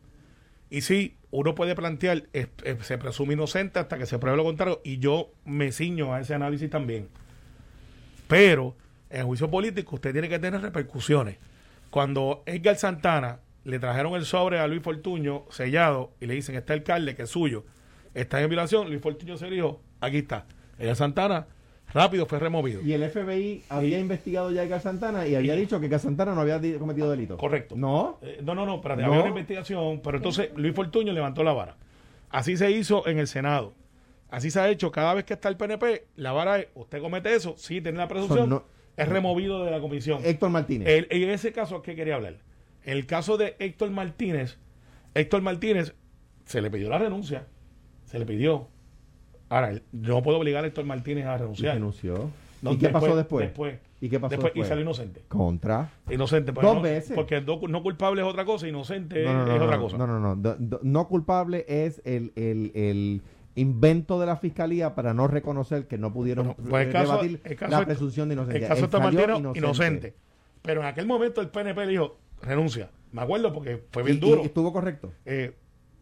[0.70, 2.24] Y sí, uno puede plantear,
[2.82, 6.34] se presume inocente hasta que se pruebe lo contrario, y yo me ciño a ese
[6.34, 7.10] análisis también.
[8.28, 8.76] Pero
[9.12, 11.38] en juicio político usted tiene que tener repercusiones.
[11.92, 16.74] Cuando Edgar Santana le trajeron el sobre a Luis Fortuño sellado y le dicen, este
[16.74, 17.66] alcalde que es suyo,
[18.16, 20.48] está en violación, Luis Fortuño se dijo, aquí está.
[20.80, 21.46] Edgar Santana
[21.94, 22.82] rápido fue removido.
[22.82, 26.34] Y el FBI había investigado ya a Edgar Santana y había dicho que Edgar Santana
[26.36, 27.38] no había cometido delito.
[27.38, 27.76] Correcto.
[27.78, 28.20] No.
[28.22, 29.08] Eh, no, no, no, espérate, No.
[29.10, 31.78] había una investigación, pero entonces Luis Fortuño levantó la vara.
[32.30, 33.74] Así se hizo en el Senado.
[34.30, 37.34] Así se ha hecho cada vez que está el PNP, la vara es, usted comete
[37.34, 38.64] eso, sí, tiene la presunción, no-
[38.98, 40.20] es removido de la comisión.
[40.26, 40.88] Héctor Martínez.
[40.90, 42.36] El- en ese caso, ¿qué quería hablar?
[42.84, 44.58] El caso de Héctor Martínez,
[45.14, 45.96] Héctor Martínez
[46.46, 47.48] se le pidió la renuncia,
[48.06, 48.68] se le pidió.
[49.50, 51.76] Ahora, no puedo obligar a Héctor Martínez a renunciar.
[51.76, 52.30] renunció.
[52.62, 53.48] No, ¿Y qué pasó después?
[53.48, 53.80] Después.
[54.02, 54.66] ¿Y qué pasó Después, después?
[54.68, 55.22] Y salió inocente.
[55.28, 55.90] Contra.
[56.10, 56.54] Inocente.
[56.54, 57.16] pues, Dos no- veces.
[57.16, 59.98] Porque no culpable es otra cosa, inocente No, no, no, es otra cosa.
[59.98, 60.36] No, no, no.
[60.36, 63.22] Do- no culpable es el, el, el
[63.56, 67.20] invento de la fiscalía para no reconocer que no pudieron Bueno, pues el caso-
[67.58, 68.62] caso la presunción de inocencia.
[68.64, 70.16] El caso Héctor Martínez, inocente.
[70.62, 72.90] Pero en aquel momento el PNP le dijo, renuncia.
[73.12, 74.42] Me acuerdo porque fue bien Y- duro.
[74.42, 75.12] y estuvo correcto.
[75.26, 75.54] Eh,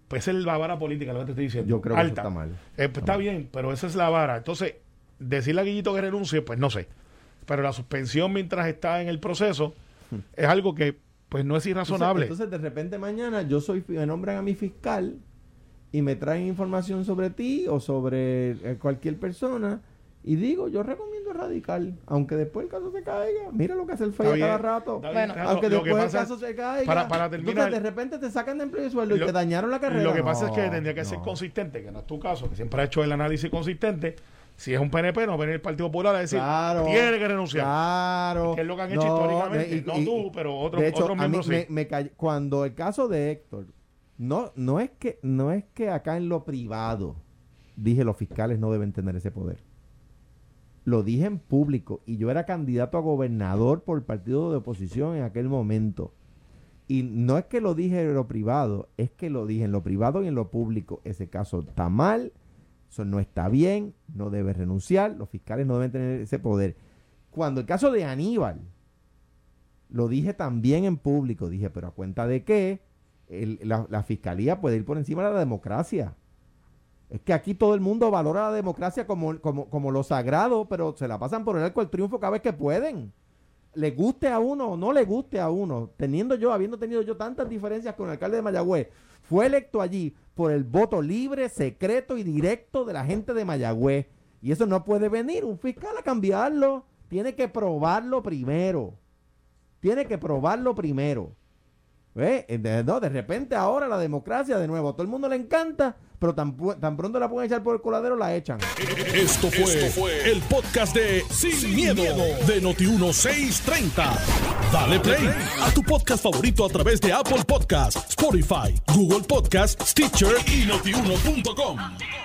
[0.07, 1.69] pues esa es la vara política, lo que te estoy diciendo.
[1.69, 2.49] Yo creo que eso está mal.
[2.77, 4.37] Eh, pues, está bien, pero esa es la vara.
[4.37, 4.75] Entonces,
[5.19, 6.87] decirle a Guillito que renuncie, pues no sé.
[7.45, 9.73] Pero la suspensión mientras está en el proceso
[10.35, 10.97] es algo que
[11.29, 12.25] pues no es irrazonable.
[12.25, 15.17] Entonces, entonces, de repente mañana yo soy me nombran a mi fiscal
[15.91, 19.81] y me traen información sobre ti o sobre eh, cualquier persona
[20.27, 23.51] y digo, yo recomiendo radical, aunque después el caso se caiga.
[23.51, 24.99] Mira lo que hace el FEI cada bien, rato.
[24.99, 25.33] Bueno.
[25.45, 26.85] Aunque después el pasa caso se caiga.
[26.85, 29.31] para- para terminar- Entonces, de repente te sacan de empleo y sueldo y Lo- te
[29.31, 30.03] dañaron la carrera.
[30.03, 32.55] Lo que pasa es que tendría que ser consistente, que no es tu caso, que
[32.55, 34.15] siempre ha hecho el análisis consistente.
[34.57, 36.85] Si es un PNP, no venir el Partido Popular a decir, Claro.
[36.85, 37.65] tiene que renunciar.
[37.65, 38.55] Claro.
[38.55, 39.83] Que es lo que han hecho históricamente.
[39.85, 41.65] No tú, pero otros- a mí miembros me- sí.
[41.69, 43.65] me call- cuando el caso de Héctor,
[44.17, 47.17] no, no es que, no es que acá en lo privado
[47.75, 49.57] dije los fiscales no deben tener ese poder.
[50.85, 55.17] Lo dije en público y yo era candidato a gobernador por el partido de oposición
[55.17, 56.13] en aquel momento.
[56.87, 59.81] Y no es que lo dije en lo privado, es que lo dije en lo
[59.81, 61.01] privado y en lo público.
[61.03, 62.33] Ese caso está mal,
[62.87, 66.77] eso no está bien, no debe renunciar, los fiscales no deben tener ese poder.
[67.31, 68.61] Cuando el caso de Aníbal,
[69.89, 72.81] lo dije también en público, dije, pero a cuenta de qué
[73.27, 76.15] la fiscalía puede ir por encima de la democracia.
[77.09, 80.95] Es que aquí todo el mundo valora la democracia como, como, como lo sagrado, pero
[80.97, 83.13] se la pasan por el arco del triunfo cada vez que pueden.
[83.73, 87.17] Le guste a uno o no le guste a uno, teniendo yo, habiendo tenido yo
[87.17, 88.87] tantas diferencias con el alcalde de Mayagüez,
[89.21, 94.07] fue electo allí por el voto libre, secreto y directo de la gente de Mayagüez.
[94.41, 96.85] Y eso no puede venir un fiscal a cambiarlo.
[97.07, 98.93] Tiene que probarlo primero.
[99.79, 101.35] Tiene que probarlo primero.
[102.15, 105.35] Eh, De, no, de repente ahora la democracia de nuevo, a todo el mundo le
[105.35, 105.97] encanta,
[106.33, 108.57] pero tan, pronto la pueden echar por el coladero, la echan.
[109.13, 114.17] Esto fue, el podcast de Sin, miedo, de Noti1630.
[114.71, 115.29] Dale play
[115.61, 122.24] a tu podcast favorito a través de Apple Podcasts, Spotify, Google Podcasts, Stitcher y notiuno.com.